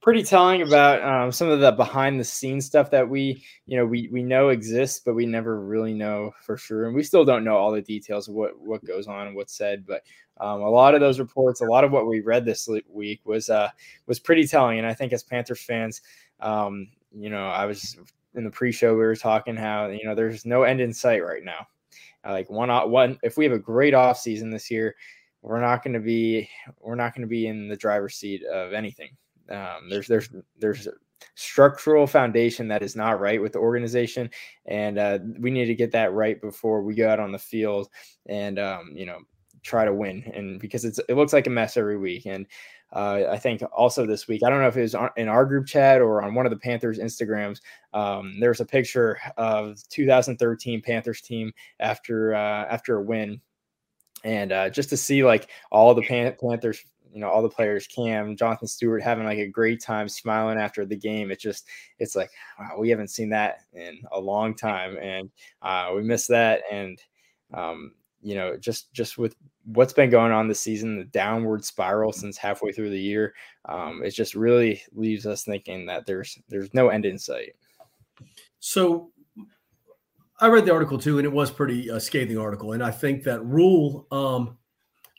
pretty 0.00 0.22
telling 0.22 0.62
about 0.62 1.02
um, 1.02 1.30
some 1.30 1.48
of 1.50 1.60
the 1.60 1.72
behind 1.72 2.18
the 2.18 2.24
scenes 2.24 2.64
stuff 2.64 2.90
that 2.90 3.06
we 3.06 3.44
you 3.66 3.76
know 3.76 3.84
we 3.84 4.08
we 4.10 4.22
know 4.22 4.48
exists, 4.48 5.02
but 5.04 5.14
we 5.14 5.26
never 5.26 5.60
really 5.60 5.92
know 5.92 6.32
for 6.40 6.56
sure, 6.56 6.86
and 6.86 6.94
we 6.94 7.02
still 7.02 7.26
don't 7.26 7.44
know 7.44 7.56
all 7.56 7.70
the 7.70 7.82
details 7.82 8.28
of 8.28 8.34
what 8.34 8.58
what 8.58 8.84
goes 8.84 9.06
on 9.06 9.26
and 9.26 9.36
what's 9.36 9.56
said. 9.56 9.84
But 9.86 10.02
um, 10.40 10.62
a 10.62 10.70
lot 10.70 10.94
of 10.94 11.00
those 11.00 11.20
reports, 11.20 11.60
a 11.60 11.64
lot 11.64 11.84
of 11.84 11.92
what 11.92 12.06
we 12.06 12.20
read 12.20 12.46
this 12.46 12.66
week 12.88 13.20
was 13.26 13.50
uh, 13.50 13.68
was 14.06 14.18
pretty 14.18 14.46
telling, 14.46 14.78
and 14.78 14.86
I 14.86 14.94
think 14.94 15.12
as 15.12 15.22
Panther 15.22 15.54
fans. 15.54 16.00
Um, 16.40 16.88
you 17.12 17.30
know, 17.30 17.48
I 17.48 17.66
was 17.66 17.96
in 18.38 18.44
the 18.44 18.50
pre-show 18.50 18.92
we 18.92 19.00
were 19.00 19.16
talking 19.16 19.56
how 19.56 19.88
you 19.88 20.04
know 20.04 20.14
there's 20.14 20.46
no 20.46 20.62
end 20.62 20.80
in 20.80 20.92
sight 20.94 21.24
right 21.24 21.44
now. 21.44 21.66
Like 22.24 22.48
one 22.50 22.70
one 22.90 23.18
if 23.22 23.36
we 23.36 23.44
have 23.44 23.52
a 23.52 23.58
great 23.58 23.94
off 23.94 24.18
season 24.18 24.50
this 24.50 24.70
year, 24.70 24.94
we're 25.42 25.60
not 25.60 25.82
going 25.82 25.94
to 25.94 26.00
be 26.00 26.48
we're 26.80 26.94
not 26.94 27.14
going 27.14 27.22
to 27.22 27.28
be 27.28 27.46
in 27.46 27.68
the 27.68 27.76
driver's 27.76 28.16
seat 28.16 28.44
of 28.44 28.72
anything. 28.72 29.10
Um, 29.50 29.88
there's 29.90 30.06
there's 30.06 30.30
there's 30.58 30.88
structural 31.34 32.06
foundation 32.06 32.68
that 32.68 32.82
is 32.82 32.96
not 32.96 33.20
right 33.20 33.40
with 33.40 33.52
the 33.52 33.58
organization, 33.58 34.30
and 34.66 34.98
uh, 34.98 35.18
we 35.38 35.50
need 35.50 35.66
to 35.66 35.74
get 35.74 35.92
that 35.92 36.12
right 36.12 36.40
before 36.40 36.82
we 36.82 36.94
go 36.94 37.08
out 37.08 37.20
on 37.20 37.32
the 37.32 37.38
field 37.38 37.88
and 38.26 38.58
um, 38.58 38.92
you 38.94 39.06
know 39.06 39.18
try 39.62 39.84
to 39.84 39.94
win. 39.94 40.22
And 40.34 40.60
because 40.60 40.84
it's 40.84 41.00
it 41.08 41.14
looks 41.14 41.32
like 41.32 41.46
a 41.46 41.50
mess 41.50 41.76
every 41.76 41.98
week, 41.98 42.26
and 42.26 42.46
uh, 42.92 43.24
I 43.30 43.38
think 43.38 43.62
also 43.72 44.06
this 44.06 44.28
week, 44.28 44.42
I 44.42 44.48
don't 44.48 44.60
know 44.60 44.68
if 44.68 44.76
it 44.76 44.82
was 44.82 44.96
in 45.16 45.28
our 45.28 45.44
group 45.44 45.66
chat 45.66 46.00
or 46.00 46.22
on 46.22 46.34
one 46.34 46.46
of 46.46 46.50
the 46.50 46.58
Panthers 46.58 46.98
Instagrams. 46.98 47.60
Um, 47.92 48.40
there's 48.40 48.60
a 48.60 48.64
picture 48.64 49.18
of 49.36 49.76
2013 49.90 50.80
Panthers 50.80 51.20
team 51.20 51.52
after 51.80 52.34
uh, 52.34 52.64
after 52.64 52.96
a 52.96 53.02
win, 53.02 53.40
and 54.24 54.52
uh, 54.52 54.70
just 54.70 54.88
to 54.90 54.96
see 54.96 55.22
like 55.22 55.50
all 55.70 55.94
the 55.94 56.02
Pan- 56.02 56.34
Panthers, 56.40 56.82
you 57.12 57.20
know, 57.20 57.28
all 57.28 57.42
the 57.42 57.48
players, 57.50 57.86
Cam, 57.86 58.36
Jonathan 58.36 58.68
Stewart 58.68 59.02
having 59.02 59.26
like 59.26 59.38
a 59.38 59.48
great 59.48 59.82
time, 59.82 60.08
smiling 60.08 60.58
after 60.58 60.86
the 60.86 60.96
game. 60.96 61.30
It 61.30 61.40
just 61.40 61.66
it's 61.98 62.16
like 62.16 62.30
wow, 62.58 62.78
we 62.78 62.88
haven't 62.88 63.10
seen 63.10 63.28
that 63.30 63.64
in 63.74 64.00
a 64.12 64.20
long 64.20 64.54
time, 64.54 64.96
and 64.96 65.30
uh, 65.60 65.92
we 65.94 66.02
missed 66.02 66.28
that, 66.28 66.62
and 66.70 66.98
um, 67.52 67.92
you 68.22 68.34
know, 68.34 68.56
just 68.56 68.92
just 68.92 69.18
with 69.18 69.36
what's 69.64 69.92
been 69.92 70.10
going 70.10 70.32
on 70.32 70.48
this 70.48 70.60
season, 70.60 70.98
the 70.98 71.04
downward 71.04 71.64
spiral 71.64 72.12
since 72.12 72.36
halfway 72.36 72.72
through 72.72 72.90
the 72.90 73.00
year, 73.00 73.34
um, 73.66 74.02
it 74.04 74.10
just 74.10 74.34
really 74.34 74.82
leaves 74.92 75.26
us 75.26 75.44
thinking 75.44 75.86
that 75.86 76.06
there's 76.06 76.38
there's 76.48 76.72
no 76.74 76.88
end 76.88 77.04
in 77.04 77.18
sight. 77.18 77.54
So, 78.60 79.10
I 80.40 80.48
read 80.48 80.66
the 80.66 80.72
article 80.72 80.98
too, 80.98 81.18
and 81.18 81.26
it 81.26 81.32
was 81.32 81.50
pretty 81.50 81.90
uh, 81.90 81.98
scathing 81.98 82.38
article, 82.38 82.72
and 82.72 82.82
I 82.82 82.90
think 82.90 83.24
that 83.24 83.44
Rhule, 83.44 84.06
Um, 84.10 84.58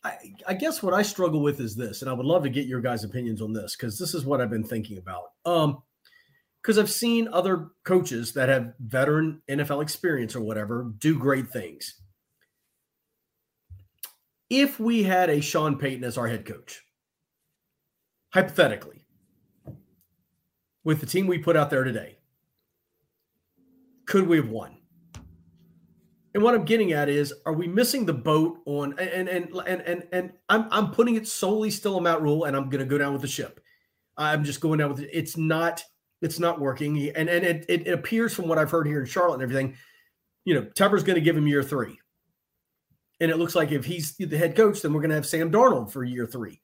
I, 0.03 0.15
I 0.47 0.53
guess 0.53 0.81
what 0.81 0.93
I 0.93 1.01
struggle 1.01 1.41
with 1.41 1.59
is 1.59 1.75
this, 1.75 2.01
and 2.01 2.09
I 2.09 2.13
would 2.13 2.25
love 2.25 2.43
to 2.43 2.49
get 2.49 2.67
your 2.67 2.81
guys' 2.81 3.03
opinions 3.03 3.41
on 3.41 3.53
this 3.53 3.75
because 3.75 3.99
this 3.99 4.13
is 4.13 4.25
what 4.25 4.39
I've 4.39 4.49
been 4.49 4.63
thinking 4.63 4.97
about. 4.97 5.31
Um, 5.45 5.83
because 6.61 6.77
I've 6.77 6.91
seen 6.91 7.29
other 7.31 7.69
coaches 7.85 8.33
that 8.33 8.49
have 8.49 8.73
veteran 8.79 9.41
NFL 9.49 9.81
experience 9.81 10.35
or 10.35 10.41
whatever 10.41 10.91
do 10.97 11.17
great 11.17 11.49
things. 11.49 11.95
If 14.49 14.79
we 14.79 15.03
had 15.03 15.29
a 15.29 15.41
Sean 15.41 15.77
Payton 15.77 16.03
as 16.03 16.17
our 16.17 16.27
head 16.27 16.45
coach, 16.45 16.81
hypothetically, 18.29 19.05
with 20.83 20.99
the 20.99 21.05
team 21.05 21.27
we 21.27 21.37
put 21.37 21.55
out 21.55 21.69
there 21.69 21.83
today, 21.83 22.17
could 24.05 24.27
we 24.27 24.37
have 24.37 24.49
won? 24.49 24.77
And 26.33 26.43
what 26.43 26.55
I'm 26.55 26.65
getting 26.65 26.93
at 26.93 27.09
is, 27.09 27.33
are 27.45 27.53
we 27.53 27.67
missing 27.67 28.05
the 28.05 28.13
boat 28.13 28.59
on 28.65 28.97
and 28.99 29.27
and 29.27 29.49
and 29.67 29.81
and 29.81 30.07
and 30.11 30.31
I'm 30.47 30.67
I'm 30.71 30.91
putting 30.91 31.15
it 31.15 31.27
solely 31.27 31.69
still 31.69 31.95
on 31.97 32.03
Matt 32.03 32.21
Rhule, 32.21 32.45
and 32.45 32.55
I'm 32.55 32.69
to 32.69 32.85
go 32.85 32.97
down 32.97 33.13
with 33.13 33.21
the 33.21 33.27
ship. 33.27 33.59
I'm 34.17 34.43
just 34.43 34.61
going 34.61 34.79
down 34.79 34.89
with 34.89 35.01
it. 35.01 35.09
It's 35.11 35.37
not 35.37 35.83
it's 36.21 36.39
not 36.39 36.59
working, 36.59 37.09
and 37.09 37.29
and 37.29 37.45
it, 37.45 37.65
it 37.67 37.87
appears 37.87 38.33
from 38.33 38.47
what 38.47 38.57
I've 38.57 38.71
heard 38.71 38.87
here 38.87 38.99
in 38.99 39.05
Charlotte 39.05 39.35
and 39.35 39.43
everything, 39.43 39.75
you 40.45 40.53
know, 40.55 40.63
Tepper's 40.63 41.03
to 41.03 41.21
give 41.21 41.37
him 41.37 41.47
year 41.47 41.63
three, 41.63 41.98
and 43.19 43.31
it 43.31 43.37
looks 43.37 43.55
like 43.55 43.71
if 43.71 43.85
he's 43.85 44.15
the 44.15 44.37
head 44.37 44.55
coach, 44.55 44.81
then 44.81 44.93
we're 44.93 45.01
going 45.01 45.09
to 45.09 45.15
have 45.15 45.25
Sam 45.25 45.51
Darnold 45.51 45.91
for 45.91 46.03
year 46.03 46.25
three. 46.25 46.61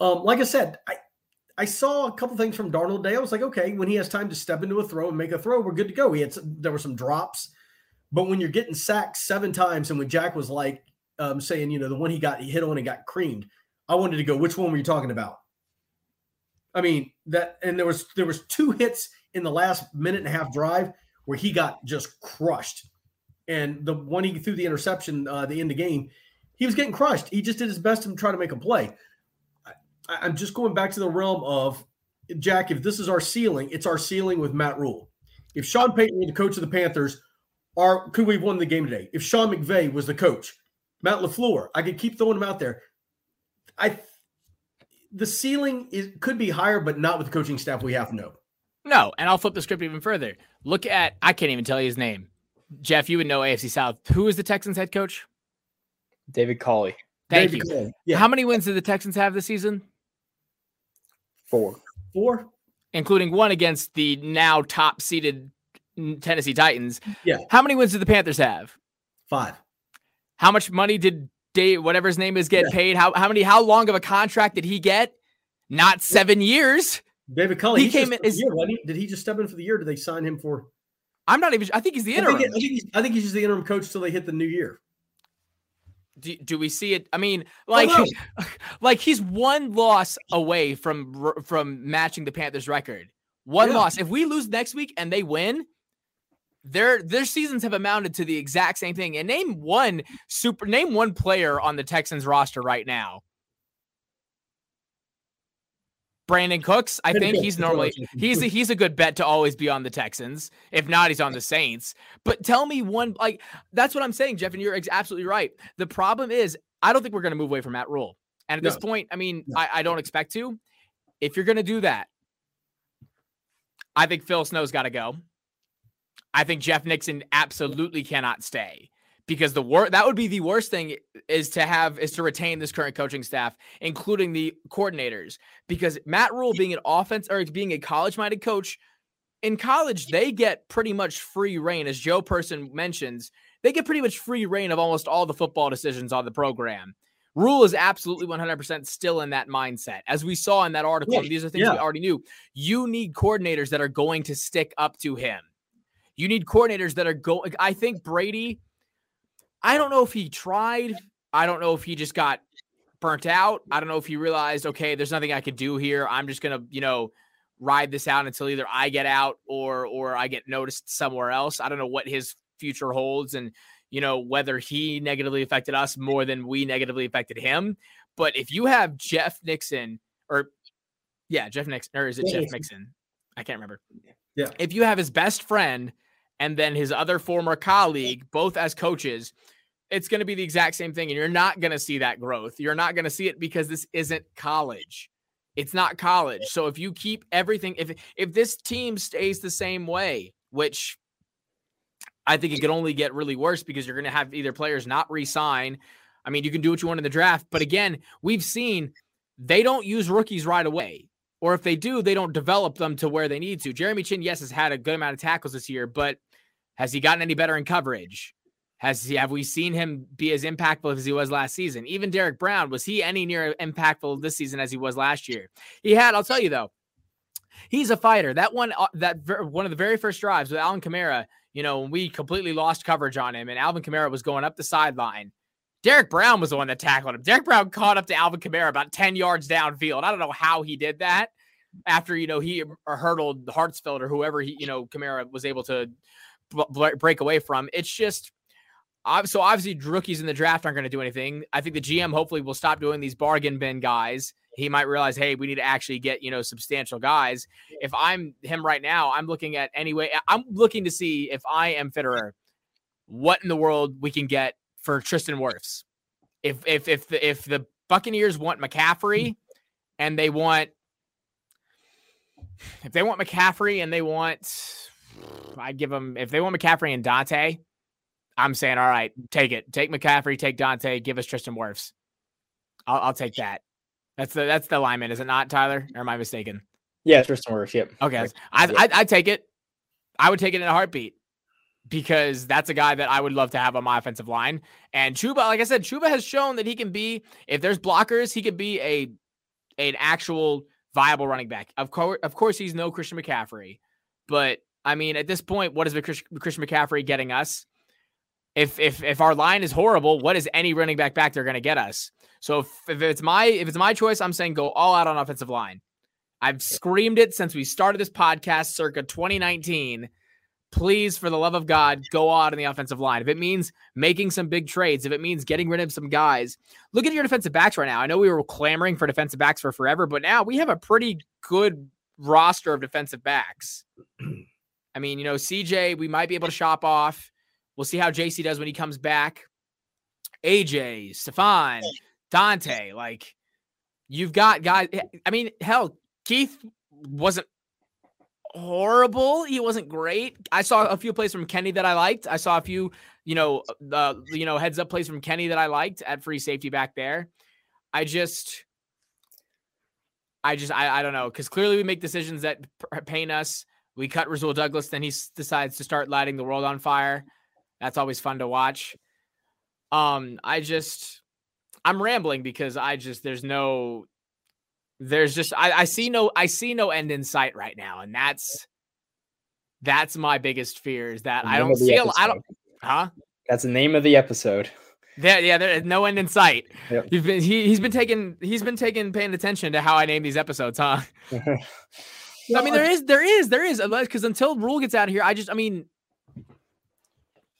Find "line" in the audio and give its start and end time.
294.28-294.62, 309.34-309.62, 315.48-315.80, 323.00-323.22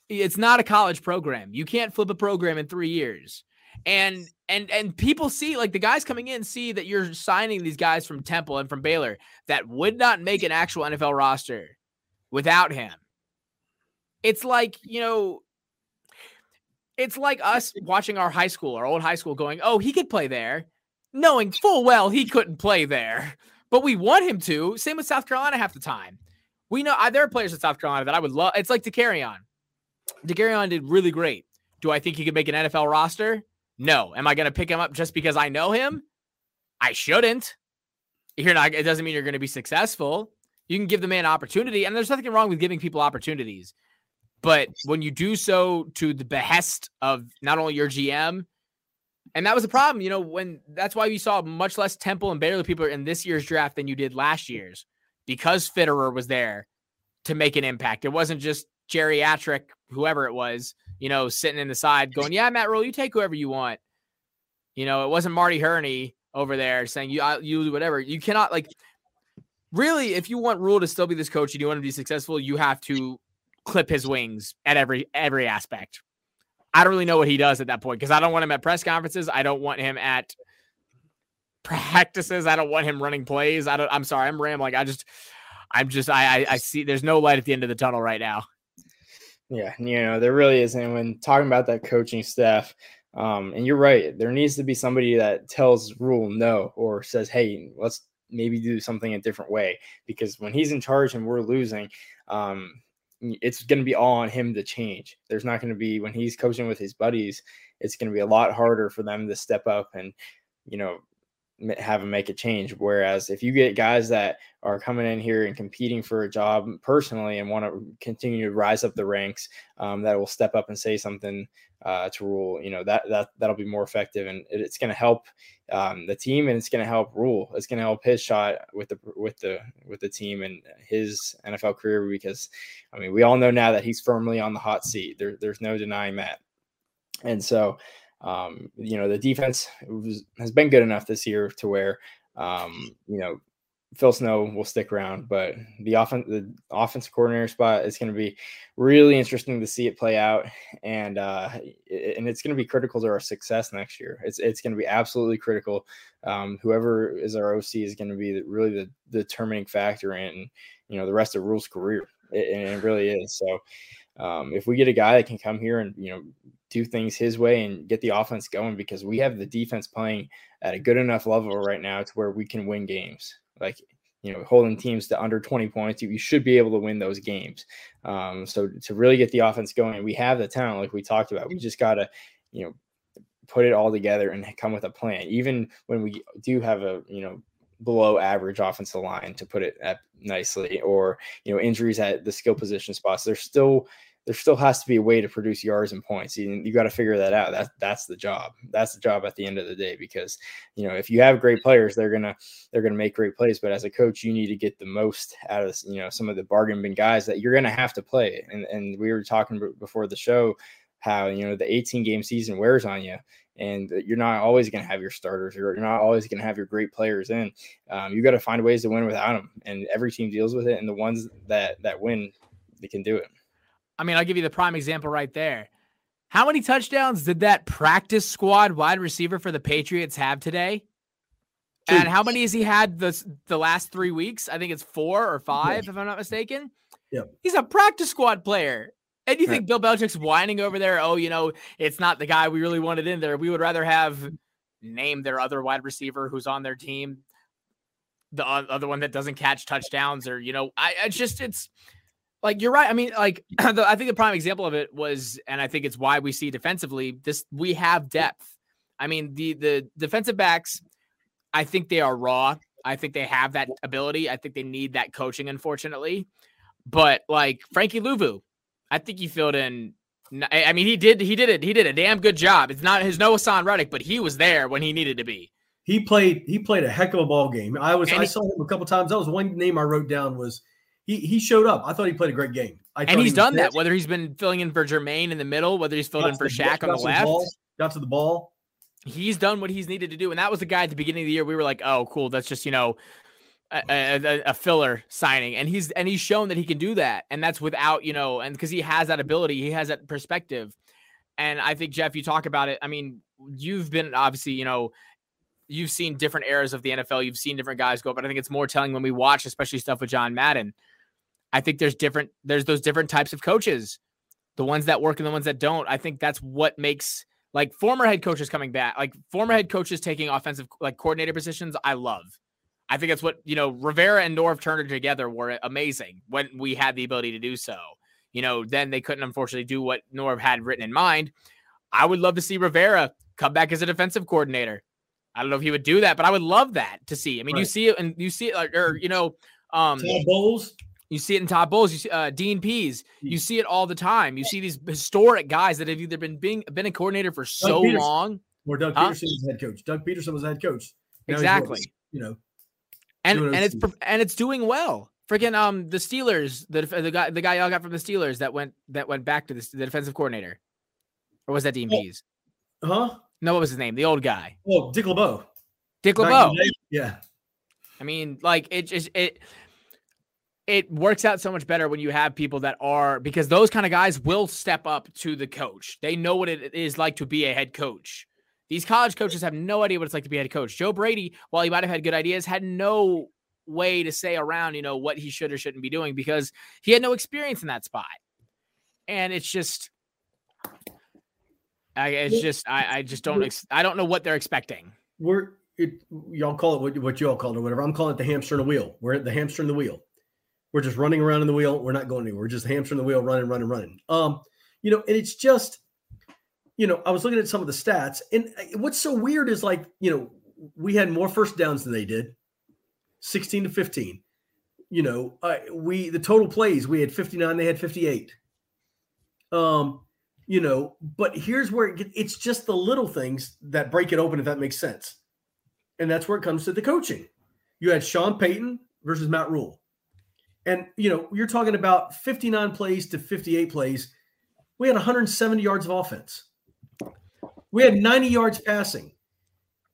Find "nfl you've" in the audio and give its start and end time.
306.90-307.38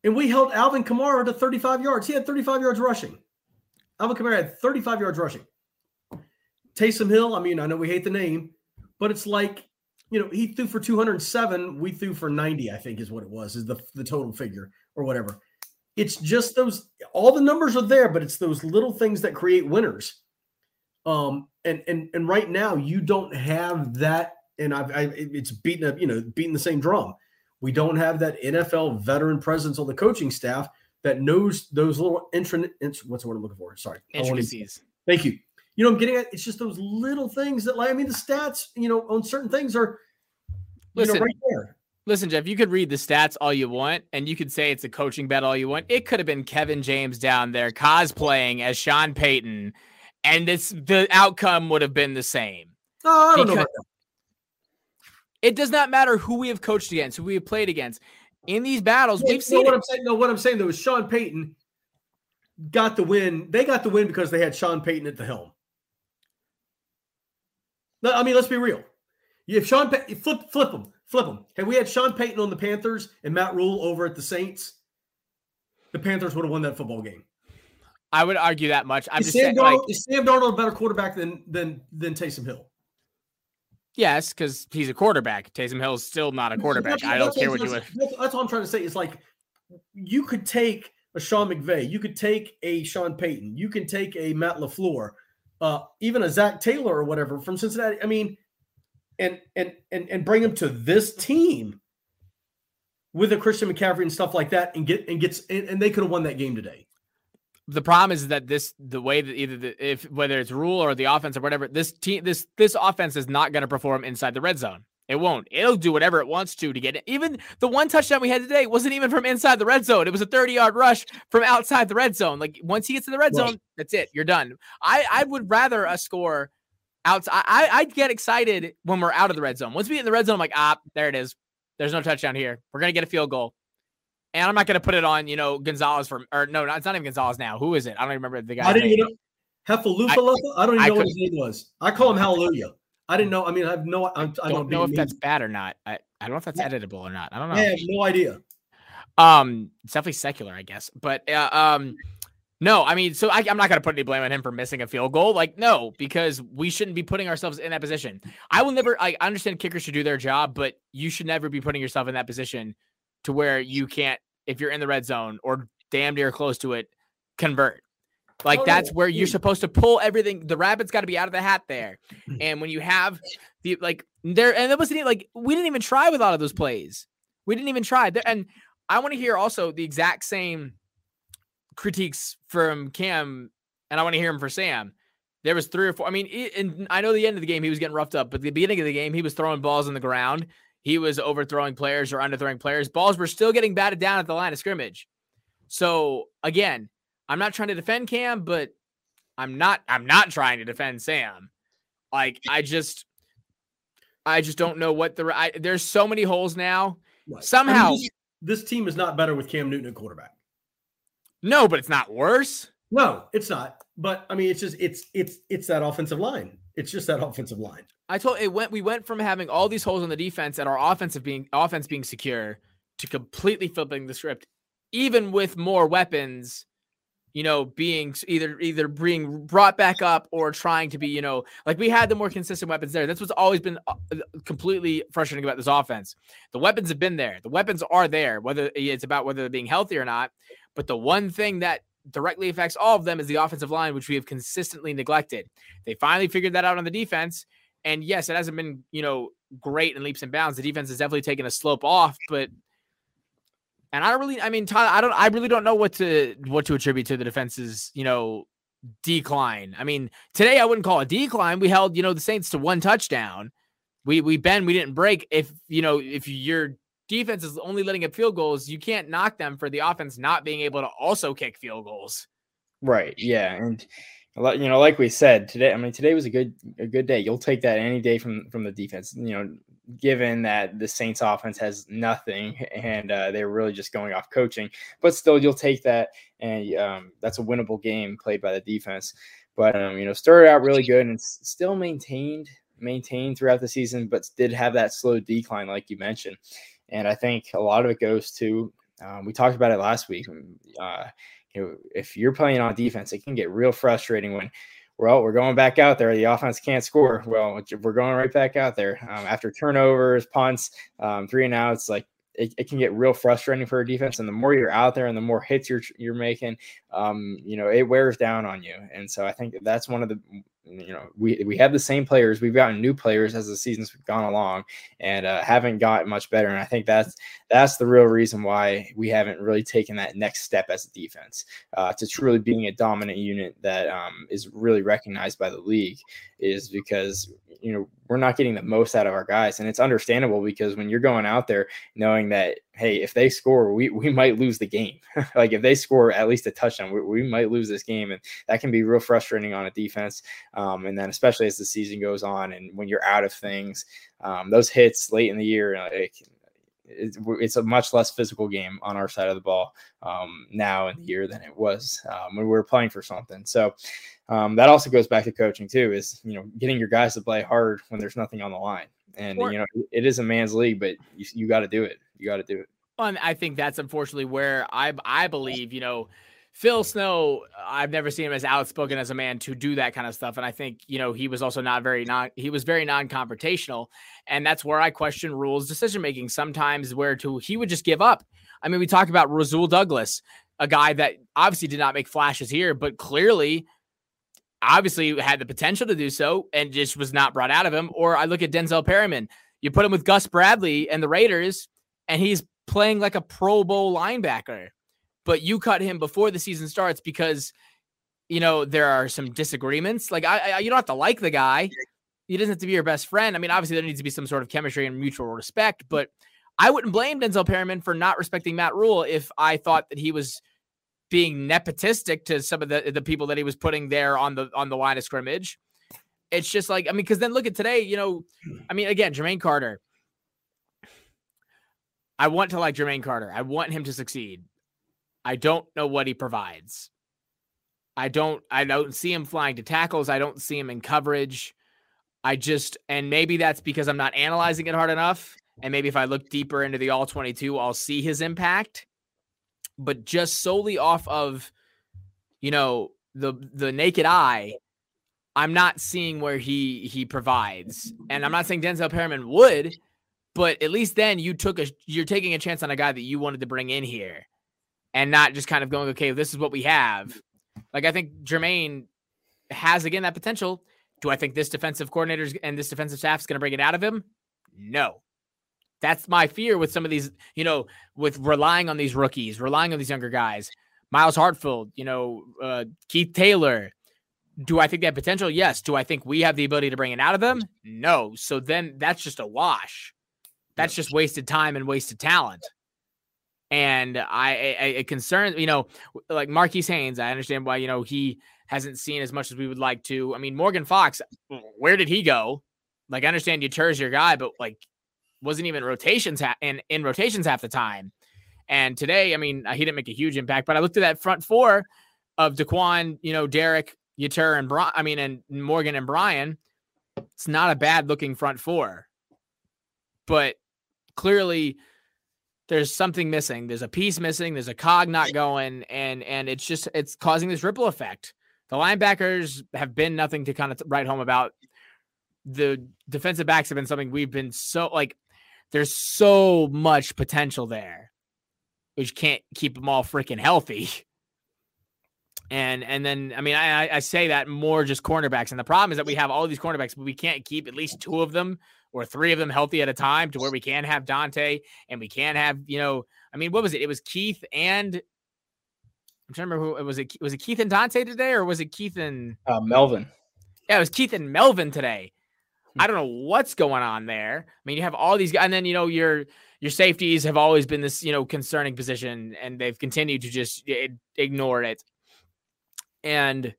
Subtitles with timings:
[0.05, 2.07] And we held Alvin Kamara to 35 yards.
[2.07, 3.19] He had 35 yards rushing.
[3.99, 5.47] Alvin Kamara had 35 yards rushing.
[6.75, 8.51] Taysom Hill, I mean, I know we hate the name,
[8.99, 9.67] but it's like,
[10.11, 11.79] you know, he threw for 207.
[11.79, 14.71] We threw for 90, I think is what it was, is the, the total figure
[14.95, 15.41] or whatever.
[15.97, 19.67] It's just those, all the numbers are there, but it's those little things that create
[19.67, 20.23] winners.
[21.07, 25.87] Um, and and and right now you don't have that, and I've I, it's beating
[25.87, 27.15] up, you know, beating the same drum.
[27.61, 30.69] We don't have that NFL veteran presence on the coaching staff
[31.03, 32.71] that knows those little intrin.
[33.07, 33.77] What's the word I'm looking for?
[33.77, 34.83] Sorry, intricacies.
[35.07, 35.39] Thank you.
[35.77, 36.27] You know, I'm getting at.
[36.33, 39.49] It's just those little things that, like, I mean, the stats, you know, on certain
[39.49, 39.99] things are,
[40.95, 41.77] listen, know, right there.
[42.07, 44.85] Listen, Jeff, you could read the stats all you want, and you could say it's
[44.85, 45.87] a coaching bet all you want.
[45.89, 49.73] It could have been Kevin James down there cosplaying as Sean Payton,
[50.25, 52.69] and it's the outcome would have been the same.
[53.05, 53.67] Oh, I don't know.
[55.43, 58.01] It does not matter who we have coached against, who we have played against.
[58.47, 59.77] In these battles, yeah, we've seen what it.
[59.77, 60.05] I'm saying.
[60.05, 61.55] No, what I'm saying though is Sean Payton
[62.71, 63.47] got the win.
[63.51, 65.53] They got the win because they had Sean Payton at the helm.
[68.03, 68.83] No, I mean, let's be real.
[69.47, 71.45] If Sean Pay- flip flip them, flip them.
[71.57, 74.75] Had we had Sean Payton on the Panthers and Matt Rhule over at the Saints,
[75.93, 77.25] the Panthers would have won that football game.
[78.13, 79.09] I would argue that much.
[79.13, 81.81] I'm is just Sam saying, Darnold, like, is Sam Darnold a better quarterback than than
[81.93, 82.67] than Taysom Hill?
[83.97, 85.53] Yes, because he's a quarterback.
[85.53, 87.05] Taysom Hill's still not a quarterback.
[87.05, 87.69] I don't care what you.
[87.69, 88.83] That's, that's all I'm trying to say.
[88.83, 89.19] Is like
[89.95, 94.17] you could take a Sean McVay, you could take a Sean Payton, you can take
[94.17, 95.11] a Matt LaFleur,
[95.61, 97.97] uh, even a Zac Taylor or whatever from Cincinnati.
[98.03, 98.37] I mean,
[99.19, 101.81] and and and and bring him to this team
[103.13, 105.91] with a Christian McCaffrey and stuff like that, and get and gets and, and they
[105.91, 106.87] could have won that game today
[107.71, 110.95] the problem is that this the way that either the, if whether it's Rhule or
[110.95, 114.35] the offense or whatever this team this this offense is not going to perform inside
[114.35, 114.85] the red zone.
[115.09, 115.49] It won't.
[115.51, 117.03] It'll do whatever it wants to to get it.
[117.07, 120.07] Even the one touchdown we had today wasn't even from inside the red zone.
[120.07, 122.39] It was a 30 yard rush from outside the red zone.
[122.39, 123.49] Like once he gets to the red right.
[123.49, 124.09] zone, that's it.
[124.13, 124.55] You're done.
[124.83, 126.51] I I would rather a score
[127.05, 127.45] outside.
[127.47, 129.75] I I'd get excited when we're out of the red zone.
[129.75, 131.37] Once we get in the red zone, I'm like, ah, there it is.
[131.79, 132.61] There's no touchdown here.
[132.73, 133.55] We're gonna get a field goal.
[134.33, 136.87] And I'm not going to put it on, you know, Gonzalez from, or no, it's
[136.87, 137.59] not even Gonzalez now.
[137.59, 137.97] Who is it?
[137.99, 138.69] I don't even remember the guy.
[138.69, 139.15] I didn't even know.
[139.69, 140.37] Hefalufaluffa?
[140.57, 141.73] I, I, don't even I know what his name was.
[141.81, 142.73] I call him Hallelujah.
[143.09, 143.45] I didn't know.
[143.45, 144.07] I mean, I have no.
[144.07, 145.77] I, I don't know if that's bad or not.
[145.85, 147.31] I, I don't know if that's editable or not.
[147.33, 147.57] I don't know.
[147.57, 148.41] I have no idea.
[149.19, 150.91] Um, it's definitely secular, I guess.
[150.99, 151.97] But uh, um,
[152.61, 154.53] no, I mean, so I, am not going to put any blame on him for
[154.53, 155.35] missing a field goal.
[155.35, 158.21] Like, no, because we shouldn't be putting ourselves in that position.
[158.51, 158.97] I will never.
[159.01, 162.15] I understand kickers should do their job, but you should never be putting yourself in
[162.15, 162.77] that position
[163.25, 166.75] to where you can't, if you're in the red zone or damn near close to
[166.75, 166.89] it,
[167.39, 167.83] convert.
[168.45, 170.47] Like oh, that's where you're supposed to pull everything.
[170.47, 171.99] The rabbit's got to be out of the hat there.
[172.29, 172.37] Mm.
[172.41, 173.21] And when you have
[173.63, 176.41] the like there, and it wasn't like we didn't even try with a lot of
[176.41, 177.07] those plays.
[177.47, 178.11] We didn't even try.
[178.25, 178.47] And
[178.89, 180.75] I want to hear also the exact same
[181.77, 183.51] critiques from Cam,
[183.91, 184.93] and I want to hear him for Sam.
[185.43, 186.07] There was three or four.
[186.07, 188.31] I mean, and I know the end of the game he was getting roughed up,
[188.31, 190.47] but the beginning of the game he was throwing balls on the ground
[190.83, 192.89] he was overthrowing players or underthrowing players.
[192.89, 195.09] Balls were still getting batted down at the line of scrimmage.
[195.69, 196.89] So again,
[197.29, 198.71] I'm not trying to defend Cam, but
[199.39, 201.51] I'm not I'm not trying to defend Sam.
[202.13, 203.05] Like I just
[204.27, 206.99] I just don't know what the I, there's so many holes now.
[207.29, 207.45] Right.
[207.45, 208.09] Somehow I mean,
[208.43, 210.35] this, this team is not better with Cam Newton at quarterback.
[211.43, 212.71] No, but it's not worse.
[212.91, 213.77] No, it's not.
[213.97, 216.59] But I mean, it's just it's it's it's that offensive line.
[216.77, 217.85] It's just that offensive line.
[218.11, 218.73] I told it went.
[218.73, 221.87] We went from having all these holes in the defense and our offensive being offense
[221.87, 222.59] being secure
[222.99, 224.47] to completely flipping the script,
[224.93, 226.67] even with more weapons.
[227.33, 231.45] You know, being either either being brought back up or trying to be, you know,
[231.65, 233.07] like we had the more consistent weapons there.
[233.07, 233.95] That's what's always been uh,
[234.45, 236.17] completely frustrating about this offense.
[236.51, 237.39] The weapons have been there.
[237.45, 238.41] The weapons are there.
[238.41, 240.33] Whether it's about whether they're being healthy or not,
[240.75, 244.09] but the one thing that directly affects all of them is the offensive line, which
[244.09, 245.49] we have consistently neglected.
[245.87, 247.47] They finally figured that out on the defense.
[247.85, 250.57] And yes, it hasn't been, you know, great in leaps and bounds.
[250.57, 252.51] The defense has definitely taken a slope off, but
[253.93, 256.37] and I don't really I mean Tyler, I don't I really don't know what to
[256.47, 258.47] what to attribute to the defense's, you know,
[259.03, 259.75] decline.
[259.79, 261.59] I mean, today I wouldn't call it decline.
[261.59, 263.51] We held, you know, the Saints to one touchdown.
[264.05, 265.27] We we bend, we didn't break.
[265.31, 266.77] If you know, if your
[267.09, 270.45] defense is only letting up field goals, you can't knock them for the offense not
[270.45, 272.29] being able to also kick field goals.
[272.83, 273.15] Right.
[273.19, 273.55] Yeah.
[273.55, 273.85] And
[274.37, 277.21] you know, like we said today, I mean, today was a good a good day.
[277.21, 279.15] You'll take that any day from from the defense.
[279.15, 279.57] You know,
[279.99, 284.71] given that the Saints offense has nothing and uh, they're really just going off coaching,
[285.01, 289.15] but still, you'll take that, and um, that's a winnable game played by the defense.
[289.57, 294.09] But um, you know, started out really good and still maintained maintained throughout the season,
[294.09, 296.39] but did have that slow decline, like you mentioned.
[296.89, 298.73] And I think a lot of it goes to
[299.05, 300.27] um, we talked about it last week.
[300.79, 301.05] Uh,
[301.55, 304.51] you know, if you're playing on defense, it can get real frustrating when
[305.01, 306.15] well, we're going back out there.
[306.15, 307.25] The offense can't score.
[307.27, 311.89] Well, we're going right back out there um, after turnovers, punts, um, three and outs.
[311.89, 314.19] Like it, it, can get real frustrating for a defense.
[314.19, 316.59] And the more you're out there and the more hits you're you're making,
[316.93, 318.75] um, you know, it wears down on you.
[318.93, 320.21] And so I think that's one of the
[320.71, 323.91] you know we we have the same players we've gotten new players as the seasons
[324.07, 324.63] gone along
[325.01, 327.17] and uh, haven't got much better and i think that's
[327.51, 331.45] that's the real reason why we haven't really taken that next step as a defense.
[331.77, 335.99] Uh, to truly being a dominant unit that um, is really recognized by the league
[336.39, 339.81] is because you know we're not getting the most out of our guys and it's
[339.81, 344.11] understandable because when you're going out there knowing that hey if they score we, we
[344.11, 344.99] might lose the game
[345.35, 348.21] like if they score at least a touchdown we, we might lose this game and
[348.49, 350.23] that can be real frustrating on a defense
[350.55, 353.85] um, and then especially as the season goes on and when you're out of things
[354.23, 356.15] um, those hits late in the year like
[356.93, 360.97] it's a much less physical game on our side of the ball um, now in
[360.99, 363.45] the year than it was um, when we were playing for something.
[363.47, 363.75] So
[364.29, 365.93] um, that also goes back to coaching too.
[365.93, 368.87] Is you know getting your guys to play hard when there's nothing on the line,
[369.17, 371.99] and you know it is a man's league, but you, you got to do it.
[372.21, 372.69] You got to do it.
[372.99, 376.09] Well, I think that's unfortunately where I I believe you know
[376.53, 380.07] Phil Snow, I've never seen him as outspoken as a man to do that kind
[380.07, 380.37] of stuff.
[380.37, 383.87] And I think, you know, he was also not very non he was very non-confrontational.
[384.27, 388.03] And that's where I question Rhule's decision making sometimes where to he would just give
[388.03, 388.25] up.
[388.63, 390.23] I mean, we talk about Rasul Douglas,
[390.59, 393.67] a guy that obviously did not make flashes here, but clearly
[394.61, 397.91] obviously had the potential to do so and just was not brought out of him.
[397.95, 399.29] Or I look at Denzel Perryman.
[399.63, 401.69] You put him with Gus Bradley and the Raiders,
[402.11, 404.69] and he's playing like a Pro Bowl linebacker
[405.25, 407.53] but you cut him before the season starts because
[408.29, 410.11] you know there are some disagreements.
[410.11, 411.71] Like I, I you don't have to like the guy.
[412.29, 413.35] He doesn't have to be your best friend.
[413.35, 416.09] I mean, obviously there needs to be some sort of chemistry and mutual respect, but
[416.59, 420.13] I wouldn't blame Denzel Perryman for not respecting Matt Rhule if I thought that he
[420.13, 420.41] was
[421.11, 424.51] being nepotistic to some of the the people that he was putting there on the
[424.55, 425.59] on the line of scrimmage.
[426.31, 427.81] It's just like I mean, because then look at today.
[427.81, 428.25] You know,
[428.69, 429.81] I mean, again, Jermaine Carter.
[432.21, 433.33] I want to like Jermaine Carter.
[433.35, 434.45] I want him to succeed.
[435.25, 436.91] I don't know what he provides.
[437.97, 440.11] I don't I don't see him flying to tackles.
[440.11, 441.55] I don't see him in coverage.
[442.23, 445.35] I just and maybe that's because I'm not analyzing it hard enough.
[445.63, 448.87] And maybe if I look deeper into the all 22, I'll see his impact.
[449.79, 451.51] But just solely off of,
[452.43, 454.57] you know, the the naked eye,
[455.35, 457.95] I'm not seeing where he he provides.
[458.11, 459.75] And I'm not saying Denzel Perryman would,
[460.35, 463.01] but at least then you took a you're taking a chance on a guy that
[463.01, 464.27] you wanted to bring in here
[464.95, 467.21] and not just kind of going, okay, this is what we have.
[467.73, 468.87] Like I think Jermaine
[469.51, 470.63] has again that potential.
[471.01, 473.61] Do I think this defensive coordinator and this defensive staff is going to bring it
[473.61, 474.05] out of him?
[474.57, 475.03] No.
[475.81, 477.67] That's my fear with some of these, you know,
[477.97, 480.51] with relying on these rookies, relying on these younger guys.
[480.91, 483.71] Myles Hartsfield, you know, uh, Keith Taylor.
[484.45, 485.31] Do I think they have potential?
[485.31, 485.63] Yes.
[485.63, 487.41] Do I think we have the ability to bring it out of them?
[487.65, 488.13] No.
[488.17, 489.95] So then that's just a wash.
[490.61, 492.45] That's just wasted time and wasted talent.
[493.51, 495.67] And I, I it concerns, you know,
[496.09, 499.49] like Marquis Haynes, I understand why, you know, he hasn't seen as much as we
[499.49, 500.15] would like to.
[500.15, 501.01] I mean, Morgan Fox,
[501.59, 502.43] where did he go?
[502.89, 504.59] Like, I understand Yetur's your guy, but like,
[505.23, 507.93] wasn't even rotations ha- in, in rotations half the time.
[508.49, 511.01] And today, I mean, he didn't make a huge impact, but I looked at that
[511.01, 511.65] front four
[512.19, 516.39] of Daquan, you know, Derrick, Yetur, and Brian, I mean, and Morgan and Brian.
[516.97, 518.89] It's not a bad looking front four,
[520.07, 520.37] but
[520.97, 521.57] clearly
[522.51, 523.47] there's something missing.
[523.47, 524.35] There's a piece missing.
[524.35, 528.13] There's a cog not going, and and it's just it's causing this ripple effect.
[528.49, 531.33] The linebackers have been nothing to kind of write home about.
[532.27, 534.97] The defensive backs have been something we've been so like.
[535.53, 537.93] There's so much potential there,
[538.75, 540.69] which can't keep them all freaking healthy.
[542.33, 545.71] And and then I mean I I say that more just cornerbacks, and the problem
[545.71, 548.11] is that we have all these cornerbacks, but we can't keep at least two of
[548.11, 548.41] them
[548.73, 551.81] or three of them healthy at a time to where we can have Donte and
[551.81, 553.63] we can have, you know, I mean, what was it?
[553.63, 554.81] It was Keith and
[556.11, 556.79] I'm trying to remember who it was.
[556.81, 559.87] It was it Keith and Donte today, or was it Keith and uh, Melvin?
[560.49, 561.93] Yeah, it was Keith and Melvin today.
[562.59, 564.27] I don't know what's going on there.
[564.29, 566.07] I mean, you have all these guys, and then you know your
[566.41, 570.43] your safeties have always been this you know concerning position, and they've continued to just
[570.97, 571.63] ignore it.
[572.83, 573.33] And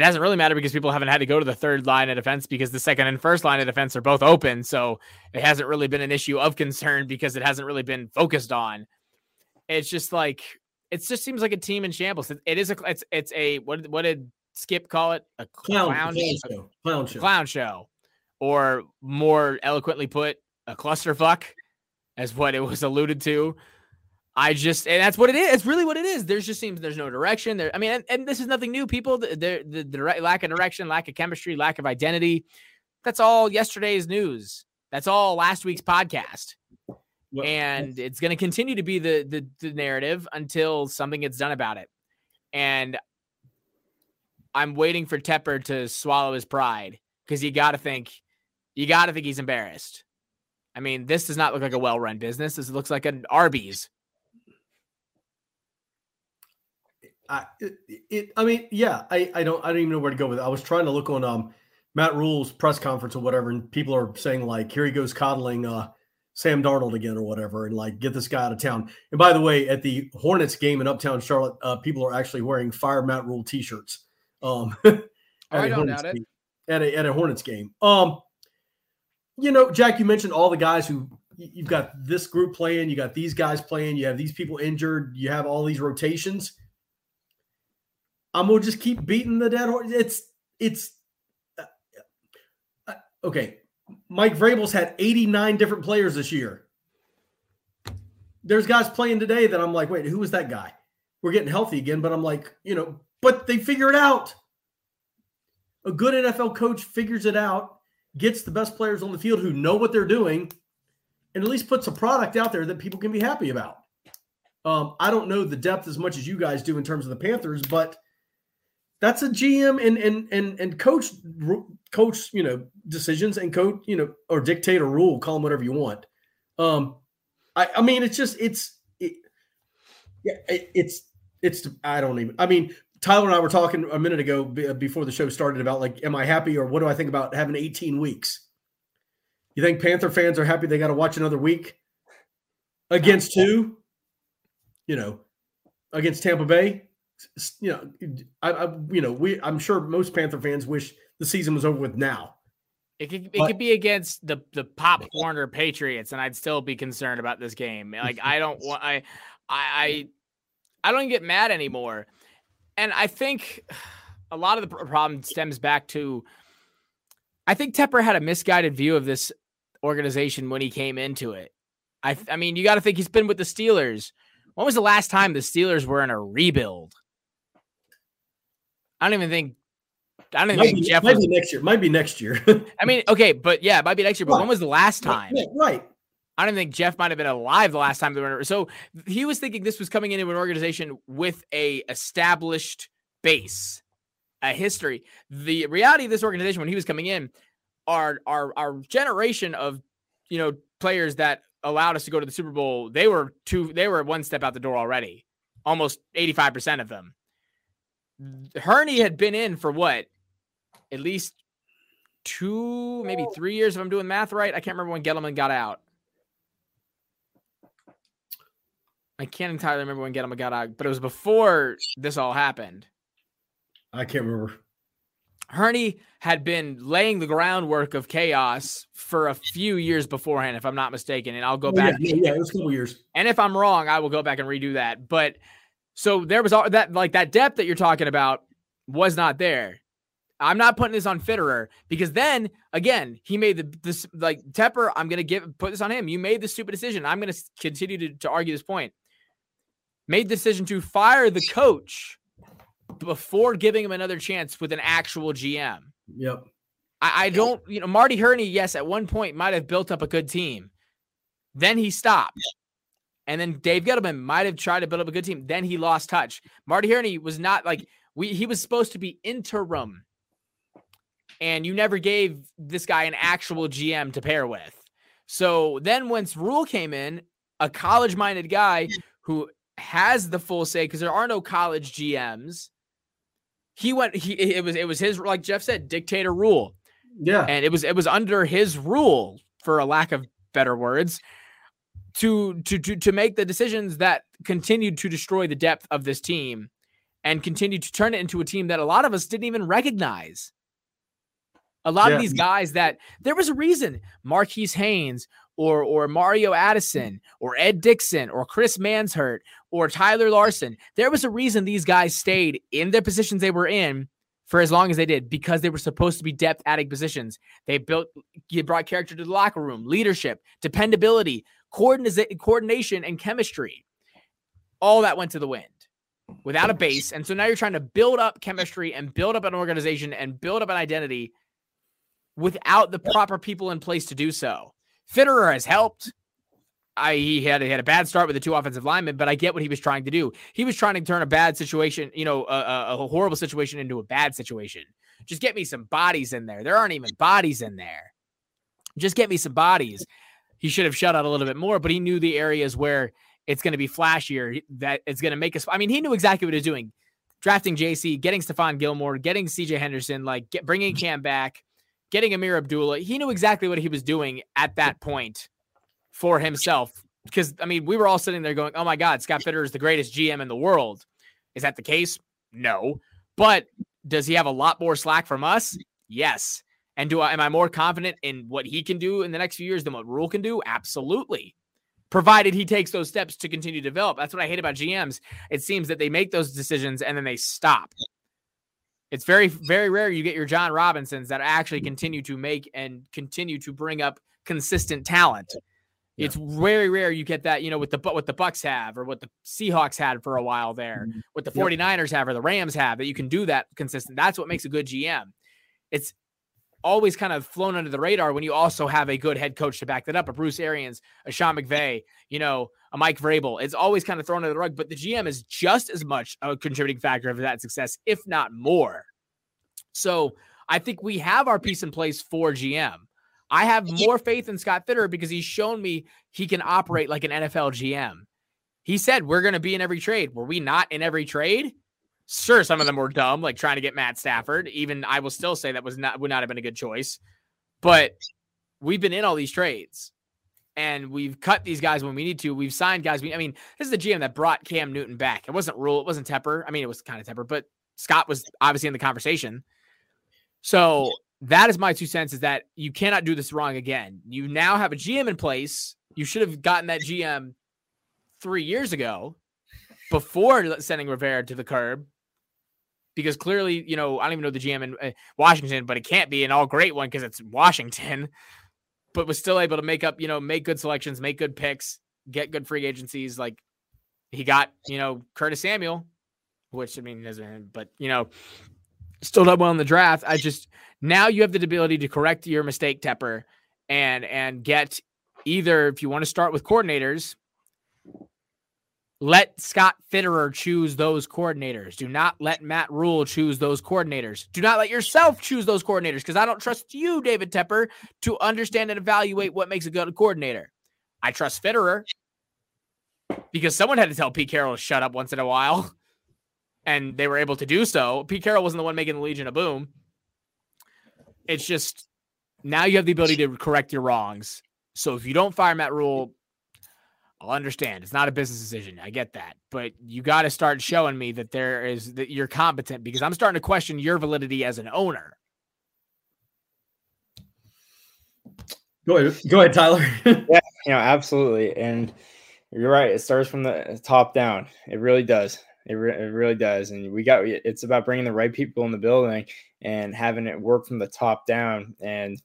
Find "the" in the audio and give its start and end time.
1.44-1.54, 2.70-2.80, 29.18-29.36, 29.66-30.20, 38.98-39.24, 39.28-39.46, 39.60-39.72, 69.32-69.40, 69.82-70.10, 80.50-80.56, 89.38-89.50, 108.42-108.50, 109.12-109.18, 115.44-115.56, 117.10-117.16, 135.04-135.12, 151.18-151.26, 154.26-154.38, 154.52-154.64, 164.68-164.74, 173.36-173.44, 174.74-174.80, 175.32-175.40, 184.60-184.66, 187.72-187.78, 195.28-195.66, 202.26-202.32, 204.54-204.60, 227.18-227.26, 243.58-243.78, 246.40-246.48, 250.30-250.36, 251.28-251.46, 280.28-280.38, 293.36-293.44, 295.46-295.54, 312.90-313.02, 319.24-319.30, 325.38-325.48, 332.90-332.98, 338.34-338.40, 352.20-352.38, 369.72-369.78, 370.48-370.56, 371.76-371.82, 379.32-379.38, 397.92-397.98, 398.26-398.34, 399.22-399.30, 401.46-401.50, 402.34-402.42, 407.90-408.00, 414.48-414.58, 414.88-414.96, 443.90-443.98, 448.92-449.00, 461.56-461.64, 464.50-464.58, 479.78-479.84, 481.50-481.62, 508.78-508.84, 509.16-509.20, 513.06-513.12, 533.62-533.98, 538.26-538.32, 538.92-538.98, 540.98-541.08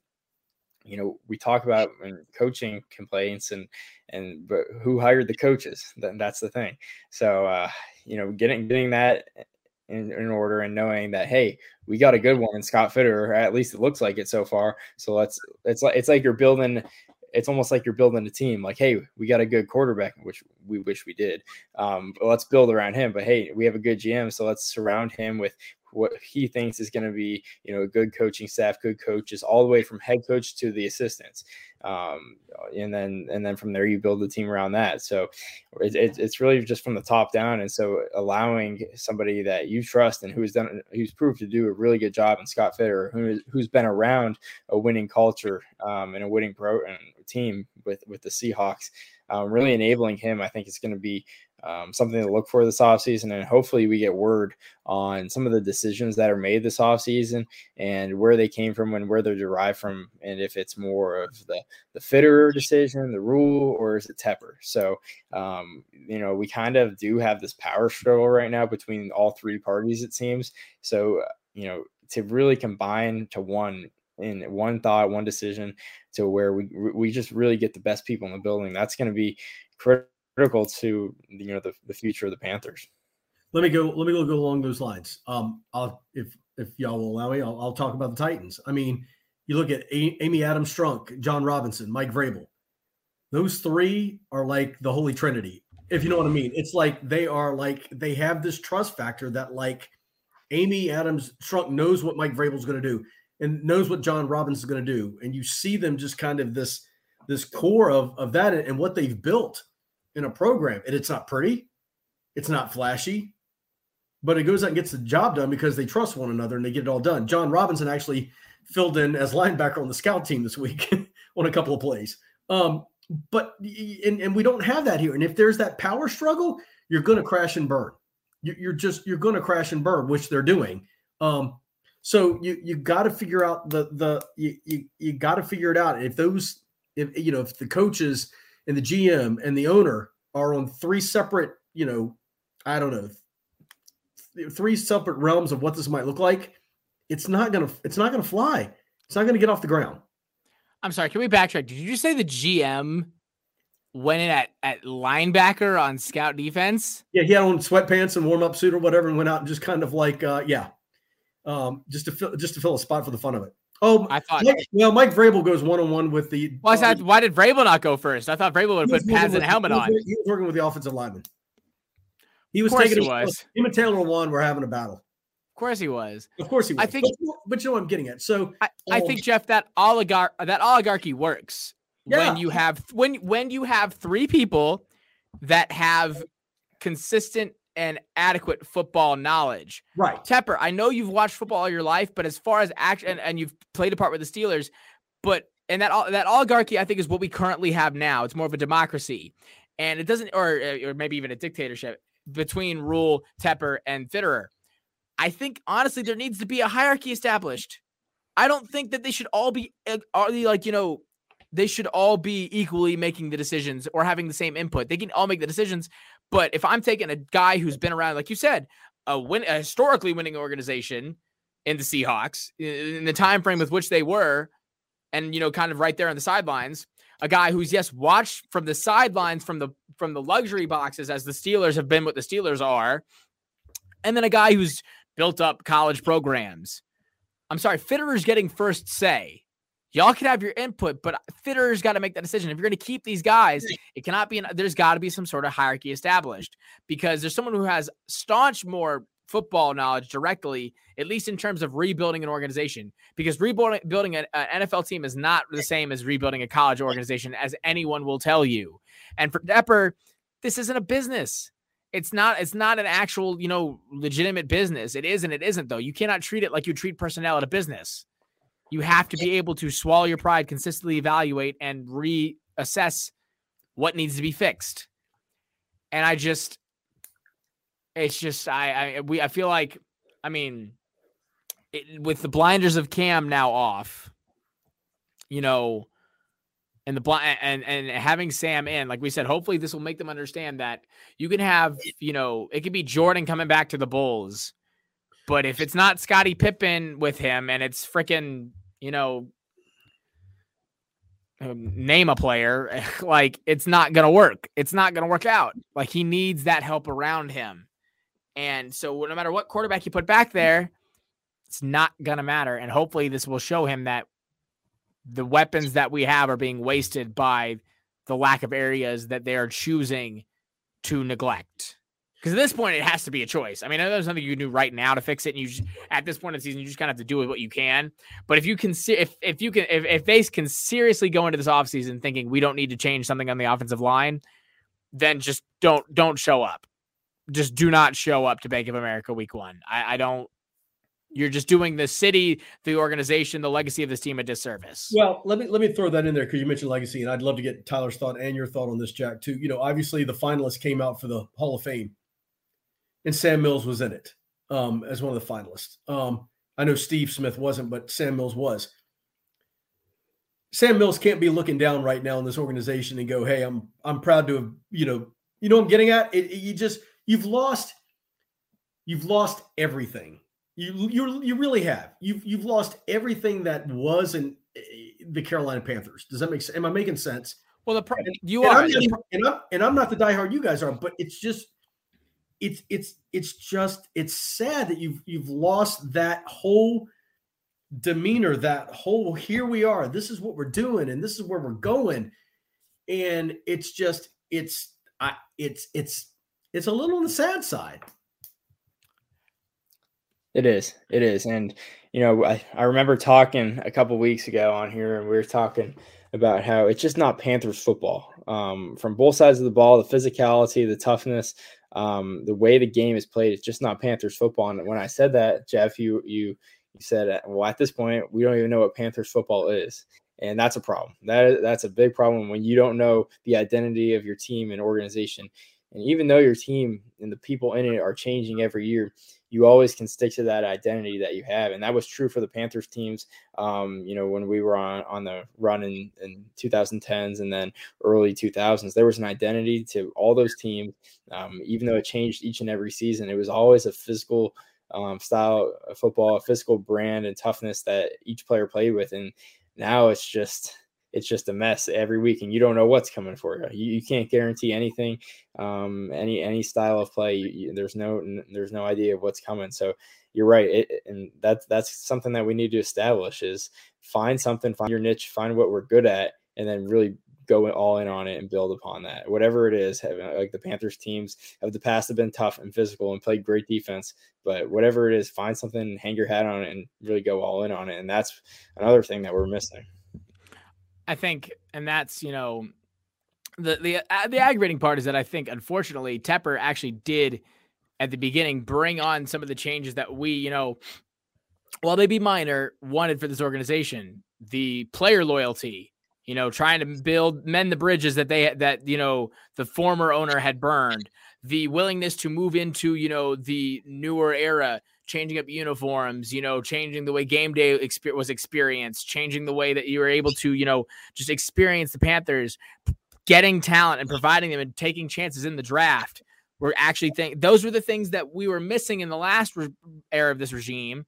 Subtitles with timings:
[0.86, 1.90] you know, we talk about
[2.38, 3.68] coaching complaints and
[4.10, 5.94] and but who hired the coaches?
[5.98, 6.78] Then that's the thing.
[7.10, 7.70] So uh,
[8.06, 9.26] you know, getting getting that
[9.90, 11.58] in, in, order and knowing that hey,
[11.88, 14.46] we got a good one in Scott Fitter, at least it looks like it so
[14.46, 14.78] far.
[14.98, 16.84] So let's it's like it's like you're building
[17.36, 18.64] it's almost like you're building a team.
[18.64, 21.44] Like, hey, we got a good quarterback, which we wish we did.
[21.78, 23.12] Um, let's build around him.
[23.12, 25.56] But hey, we have a good GM, so let's surround him with
[25.96, 29.44] what he thinks is going to be, you know, a good coaching staff, good coaches,
[29.44, 31.46] all the way from head coach to the assistants.
[31.84, 32.38] Um,
[32.76, 35.02] and then and then from there you build the team around that.
[35.02, 35.28] So
[35.80, 37.62] it, it, it's really just from the top down.
[37.62, 41.72] And so allowing somebody that you trust and who's done who's proved to do a
[41.72, 44.40] really good job in Scott Fitter, who who's been around
[44.70, 46.80] a winning culture um, and a winning pro
[47.28, 48.90] team with with the Seahawks,
[49.30, 51.26] um, really enabling him, I think it's going to be
[51.66, 53.34] um, something to look for this offseason.
[53.34, 54.54] And hopefully we get word
[54.86, 57.46] on some of the decisions that are made this offseason
[57.78, 60.10] and where they came from and where they're derived from.
[60.22, 61.62] And if it's more of the,
[61.94, 64.54] the fitter decision, the Rhule, or is it Tepper?
[64.62, 64.98] So,
[65.34, 69.32] um, you know, we kind of do have this power struggle right now between all
[69.32, 70.54] three parties, it seems.
[70.82, 71.24] So,
[71.56, 75.76] you know, to really combine to one in one thought, one decision
[76.14, 78.72] to where we we just really get the best people in the building.
[78.72, 79.38] That's going to be
[79.78, 82.88] critical critical to you know the, the future of the Panthers.
[83.54, 83.90] Let me go.
[83.90, 85.20] Let me go, go along those lines.
[85.28, 88.60] Um, I'll if if y'all will allow me, I'll, I'll talk about the Titans.
[88.66, 89.06] I mean,
[89.48, 92.48] you look at a- Amy Adams Strunk, Jon Robinson, Mike Vrabel.
[93.32, 96.52] Those three are like the holy trinity, if you know what I mean.
[96.56, 99.90] It's like they are like they have this trust factor that like
[100.52, 103.04] Amy Adams Strunk knows what Mike Vrabel's going to do
[103.40, 106.54] and knows what Jon is going to do, and you see them just kind of
[106.54, 106.86] this
[107.28, 109.64] this core of of that and what they've built
[110.16, 110.82] in a program.
[110.86, 111.68] And it's not pretty,
[112.36, 113.34] it's not flashy,
[114.24, 116.66] but it goes out and gets the job done because they trust one another and
[116.66, 117.28] they get it all done.
[117.28, 118.32] Jon Robinson actually
[118.66, 120.92] filled in as linebacker on the scout team this week
[121.38, 122.18] on a couple of plays.
[122.50, 122.86] Um,
[123.32, 125.14] but and, and we don't have that here.
[125.14, 126.60] And if there's that power struggle,
[126.90, 127.92] you're going to crash and burn.
[128.42, 130.86] You're just you're going to crash and burn, which they're doing.
[131.20, 131.56] Um,
[132.02, 135.72] so you you got to figure out the the you you, you got to figure
[135.72, 136.04] it out.
[136.04, 136.62] If those
[136.96, 138.32] if you know if the coaches
[138.68, 142.16] and the GM and the owner are on three separate you know
[142.66, 143.10] I don't know
[144.52, 146.54] three separate realms of what this might look like,
[147.10, 148.72] it's not gonna it's not gonna fly.
[149.08, 150.02] It's not gonna get off the ground.
[150.84, 151.10] I'm sorry.
[151.10, 151.68] Can we backtrack?
[151.68, 153.08] Did you just say the GM
[153.94, 157.04] went in at, at linebacker on scout defense?
[157.14, 159.48] Yeah, he had on sweatpants and warm up suit or whatever, and went out and
[159.48, 160.68] just kind of like, uh, yeah,
[161.46, 163.56] um, just to fill just to fill a spot for the fun of it.
[163.88, 164.44] Oh, I thought.
[164.44, 166.58] Mike, well, Mike Vrabel goes one on one with the.
[166.62, 168.30] Why, uh, why did Vrabel not go first?
[168.30, 169.88] I thought Vrabel would put pads and helmet on.
[169.90, 171.22] He was working with the offensive lineman.
[172.52, 173.46] He was taking he was.
[173.56, 174.96] Him and Taylor Lewan were having a battle.
[174.96, 176.28] Of course he was.
[176.40, 176.82] Of course he was.
[176.82, 178.24] I think, but, but you know what I'm getting at.
[178.24, 181.76] So I, I think Jeff that oligarch that oligarchy works
[182.08, 182.18] yeah.
[182.18, 184.84] when you have when when you have three people
[185.44, 186.24] that have
[186.80, 189.84] consistent and adequate football knowledge.
[189.98, 190.24] Right.
[190.24, 193.20] Tepper, I know you've watched football all your life, but as far as action and,
[193.20, 194.70] and you've played a part with the Steelers,
[195.24, 198.24] but and that that oligarchy I think is what we currently have now.
[198.24, 199.34] It's more of a democracy.
[199.78, 202.02] And it doesn't or or maybe even a dictatorship
[202.32, 204.46] between Rhule, Tepper, and Fitterer.
[205.18, 207.80] I think honestly there needs to be a hierarchy established.
[208.38, 209.74] I don't think that they should all be
[210.14, 211.02] are they like you know
[211.56, 214.90] they should all be equally making the decisions or having the same input.
[214.90, 215.90] They can all make the decisions,
[216.32, 218.68] but if I'm taking a guy who's been around, like you said,
[219.08, 221.18] a win a historically winning organization
[221.66, 224.50] in the Seahawks in the time frame with which they were,
[225.14, 226.88] and you know, kind of right there on the sidelines,
[227.22, 231.24] a guy who's yes watched from the sidelines from the from the luxury boxes as
[231.24, 233.04] the Steelers have been what the Steelers are,
[234.04, 234.82] and then a guy who's
[235.16, 236.82] built up college programs.
[237.50, 239.45] I'm sorry, Fitterer's getting first say.
[239.96, 242.52] Y'all can have your input, but Fitterer's got to make that decision.
[242.52, 243.64] If you're going to keep these guys,
[243.96, 244.40] it cannot be.
[244.40, 247.90] An, there's got to be some sort of hierarchy established because there's someone who has
[248.10, 252.92] staunch more football knowledge directly, at least in terms of rebuilding an organization.
[253.16, 256.82] Because rebuilding building an, an NFL team is not the same as rebuilding a college
[256.82, 258.82] organization, as anyone will tell you.
[259.18, 259.94] And for Tepper,
[260.42, 261.52] this isn't a business.
[261.94, 262.42] It's not.
[262.42, 264.94] It's not an actual, you know, legitimate business.
[264.96, 265.78] It is and it isn't though.
[265.78, 268.06] You cannot treat it like you treat personnel at a business.
[268.72, 273.12] You have to be able to swallow your pride, consistently evaluate, and reassess
[273.76, 274.88] what needs to be fixed.
[275.92, 276.58] And I just,
[277.96, 279.78] it's just, I, I, we, I feel like,
[280.24, 280.72] I mean,
[281.72, 284.12] it, with the blinders of Cam now off,
[285.30, 285.88] you know,
[286.88, 289.98] and the blind and and having Sam in, like we said, hopefully this will make
[289.98, 290.82] them understand that
[291.18, 294.54] you can have, you know, it could be Jordan coming back to the Bulls,
[295.28, 299.28] but if it's not Scottie Pippen with him and it's freaking, you know,
[301.42, 304.50] um, name a player, like it's not gonna work.
[304.56, 305.54] It's not gonna work out.
[305.76, 307.68] Like he needs that help around him,
[308.36, 310.72] and so no matter what quarterback you put back there,
[311.48, 312.56] it's not gonna matter.
[312.56, 314.08] And hopefully this will show him that
[315.10, 317.60] the weapons that we have are being wasted by
[318.08, 320.24] the lack of areas that they are choosing
[320.84, 321.75] to neglect.
[322.26, 323.62] Because at this point, it has to be a choice.
[323.62, 325.36] I mean, there's nothing you can do right now to fix it.
[325.36, 325.62] And you, just,
[325.92, 327.40] at this point in the season, you just kind of have to do with what
[327.40, 327.92] you can.
[328.26, 331.38] But if you can, if if you can, if, if they can seriously go into
[331.38, 334.22] this offseason thinking we don't need to change something on the offensive line,
[334.92, 336.66] then just don't don't show up.
[337.30, 339.60] Just do not show up to Bank of America Week One.
[339.70, 340.28] I, I don't.
[341.12, 344.92] You're just doing the city, the organization, the legacy of this team a disservice.
[344.96, 347.22] Well, let me let me throw that in there because you mentioned legacy, and I'd
[347.22, 349.22] love to get Tyler's thought and your thought on this, Jack.
[349.22, 349.38] Too.
[349.40, 351.92] You know, obviously the finalists came out for the Hall of Fame,
[353.06, 354.14] and Sam Mills was in it
[354.50, 355.78] um, as one of the finalists.
[355.88, 356.28] Um,
[356.58, 358.70] I know Steve Smith wasn't, but Sam Mills was.
[360.54, 363.70] Sam Mills can't be looking down right now in this organization and go, "Hey, I'm
[363.84, 365.08] I'm proud to have you know
[365.42, 367.74] you know I'm getting at it, it, you just you've lost
[368.86, 370.20] you've lost everything
[370.56, 371.92] you you you really have.
[372.00, 374.62] You've you've lost everything that was in eh,
[375.12, 376.06] the Carolina Panthers.
[376.10, 376.56] Does that make sense?
[376.56, 377.36] Am I making sense?
[377.66, 378.72] Well, the pro- you and are, I'm,
[379.12, 381.48] and, I'm, and I'm not the diehard you guys are, but it's just
[382.40, 386.88] it's it's it's just it's sad that you've you've lost that whole
[387.80, 391.40] demeanor, that whole here we are, this is what we're doing, and this is where
[391.40, 392.12] we're going,
[392.88, 396.12] and it's just it's I it's it's
[396.54, 397.82] it's a little on the sad side.
[400.36, 400.74] It is.
[400.90, 401.26] It is.
[401.26, 401.54] And,
[401.94, 405.24] you know, I, I remember talking a couple weeks ago on here, and we were
[405.24, 405.76] talking
[406.12, 408.14] about how it's just not Panthers football.
[408.28, 411.36] Um, from both sides of the ball, the physicality, the toughness,
[411.76, 414.50] um, the way the game is played, it's just not Panthers football.
[414.50, 416.30] And when I said that, Jeff, you you
[416.74, 419.86] you said, well, at this point, we don't even know what Panthers football is.
[420.20, 420.96] And that's a problem.
[421.04, 424.62] That that's a big problem when you don't know the identity of your team and
[424.62, 425.28] organization.
[425.74, 428.94] And even though your team and the people in it are changing every year,
[429.36, 431.52] you always can stick to that identity that you have.
[431.52, 433.08] And that was true for the Panthers teams,
[433.38, 437.52] um, you know, when we were on, on the run in, in 2010s and then
[437.84, 438.74] early 2000s.
[438.74, 440.74] There was an identity to all those teams,
[441.12, 443.10] um, even though it changed each and every season.
[443.10, 444.34] It was always a physical
[444.72, 448.94] um, style of football, a physical brand and toughness that each player played with.
[448.94, 449.12] And
[449.58, 450.56] now it's just
[450.96, 453.46] it's just a mess every week, and you don't know what's coming for you.
[453.52, 454.98] You, you can't guarantee anything,
[455.38, 457.16] um, any any style of play.
[457.16, 459.52] You, you, there's no there's no idea of what's coming.
[459.52, 459.74] So
[460.14, 463.50] you're right, it, and that's that's something that we need to establish is
[463.82, 466.96] find something, find your niche, find what we're good at, and then really
[467.28, 469.10] go all in on it and build upon that.
[469.10, 472.94] Whatever it is, like the Panthers teams of the past have been tough and physical
[472.94, 476.52] and played great defense, but whatever it is, find something, hang your hat on it,
[476.52, 477.80] and really go all in on it.
[477.80, 478.22] And that's
[478.56, 479.66] another thing that we're missing.
[480.88, 482.48] I think, and that's you know,
[483.38, 487.22] the the uh, the aggravating part is that I think unfortunately Tepper actually did
[487.80, 490.58] at the beginning bring on some of the changes that we you know,
[491.62, 494.04] while they be minor, wanted for this organization.
[494.30, 495.74] The player loyalty,
[496.06, 499.92] you know, trying to build mend the bridges that they that you know the former
[499.92, 500.90] owner had burned.
[501.24, 506.42] The willingness to move into you know the newer era changing up uniforms, you know,
[506.42, 510.12] changing the way game day exper- was experienced, changing the way that you were able
[510.12, 512.38] to, you know, just experience the Panthers,
[513.06, 516.02] getting talent and providing them and taking chances in the draft.
[516.40, 519.50] We're actually think those were the things that we were missing in the last re-
[519.92, 520.86] era of this regime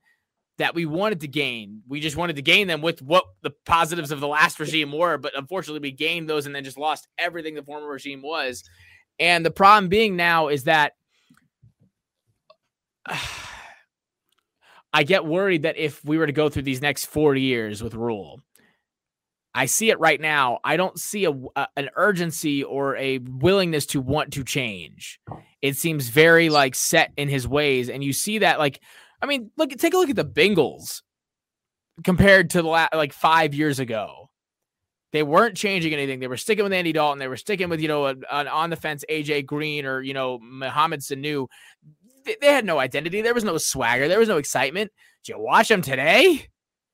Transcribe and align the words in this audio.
that 0.57 0.75
we 0.75 0.85
wanted 0.85 1.21
to 1.21 1.27
gain. 1.27 1.81
We 1.87 1.99
just 1.99 2.17
wanted 2.17 2.35
to 2.35 2.41
gain 2.41 2.67
them 2.67 2.81
with 2.81 3.01
what 3.01 3.25
the 3.43 3.51
positives 3.65 4.11
of 4.11 4.19
the 4.19 4.27
last 4.27 4.59
regime 4.59 4.91
were, 4.91 5.17
but 5.17 5.37
unfortunately 5.37 5.79
we 5.81 5.91
gained 5.91 6.29
those 6.29 6.45
and 6.45 6.55
then 6.55 6.63
just 6.63 6.77
lost 6.77 7.07
everything 7.17 7.55
the 7.55 7.63
former 7.63 7.87
regime 7.87 8.21
was. 8.21 8.63
And 9.19 9.45
the 9.45 9.51
problem 9.51 9.87
being 9.87 10.15
now 10.15 10.47
is 10.47 10.65
that 10.65 10.93
I 14.97 15.03
get 15.03 15.25
worried 15.25 15.61
that 15.61 15.77
if 15.77 16.03
we 16.03 16.17
were 16.17 16.25
to 16.25 16.33
go 16.33 16.49
through 16.49 16.63
these 16.63 16.81
next 16.81 17.05
four 17.05 17.35
years 17.35 17.83
with 17.83 17.93
Rhule, 17.93 18.41
I 19.53 19.67
see 19.67 19.91
it 19.91 19.99
right 19.99 20.19
now. 20.19 20.57
I 20.63 20.75
don't 20.75 20.99
see 20.99 21.25
a, 21.25 21.33
a, 21.55 21.67
an 21.77 21.91
urgency 21.95 22.63
or 22.63 22.95
a 22.95 23.19
willingness 23.19 23.85
to 23.87 24.01
want 24.01 24.33
to 24.33 24.43
change. 24.43 25.19
It 25.61 25.77
seems 25.77 26.09
very 26.09 26.49
like 26.49 26.73
set 26.73 27.11
in 27.15 27.29
his 27.29 27.47
ways, 27.47 27.89
and 27.89 28.03
you 28.03 28.11
see 28.11 28.39
that 28.39 28.57
like, 28.57 28.81
I 29.21 29.27
mean, 29.27 29.51
look, 29.55 29.69
take 29.69 29.93
a 29.93 29.97
look 29.97 30.09
at 30.09 30.15
the 30.15 30.25
Bengals 30.25 31.03
compared 32.03 32.49
to 32.51 32.63
the 32.63 32.67
la- 32.67 32.89
like 32.91 33.13
five 33.13 33.53
years 33.53 33.77
ago. 33.79 34.31
They 35.13 35.21
weren't 35.21 35.55
changing 35.55 35.93
anything. 35.93 36.21
They 36.21 36.27
were 36.27 36.37
sticking 36.37 36.63
with 36.63 36.73
Andy 36.73 36.91
Dalton. 36.91 37.19
They 37.19 37.27
were 37.27 37.37
sticking 37.37 37.69
with 37.69 37.81
you 37.81 37.87
know 37.87 38.07
an 38.07 38.23
on 38.31 38.71
the 38.71 38.75
fence 38.75 39.05
AJ 39.07 39.45
Green 39.45 39.85
or 39.85 40.01
you 40.01 40.15
know 40.15 40.39
Mohamed 40.39 41.01
Sanu 41.01 41.45
they 42.39 42.47
had 42.47 42.65
no 42.65 42.79
identity. 42.79 43.21
There 43.21 43.33
was 43.33 43.43
no 43.43 43.57
swagger. 43.57 44.07
There 44.07 44.19
was 44.19 44.29
no 44.29 44.37
excitement. 44.37 44.91
Did 45.23 45.33
you 45.33 45.39
watch 45.39 45.67
them 45.67 45.81
today? 45.81 46.47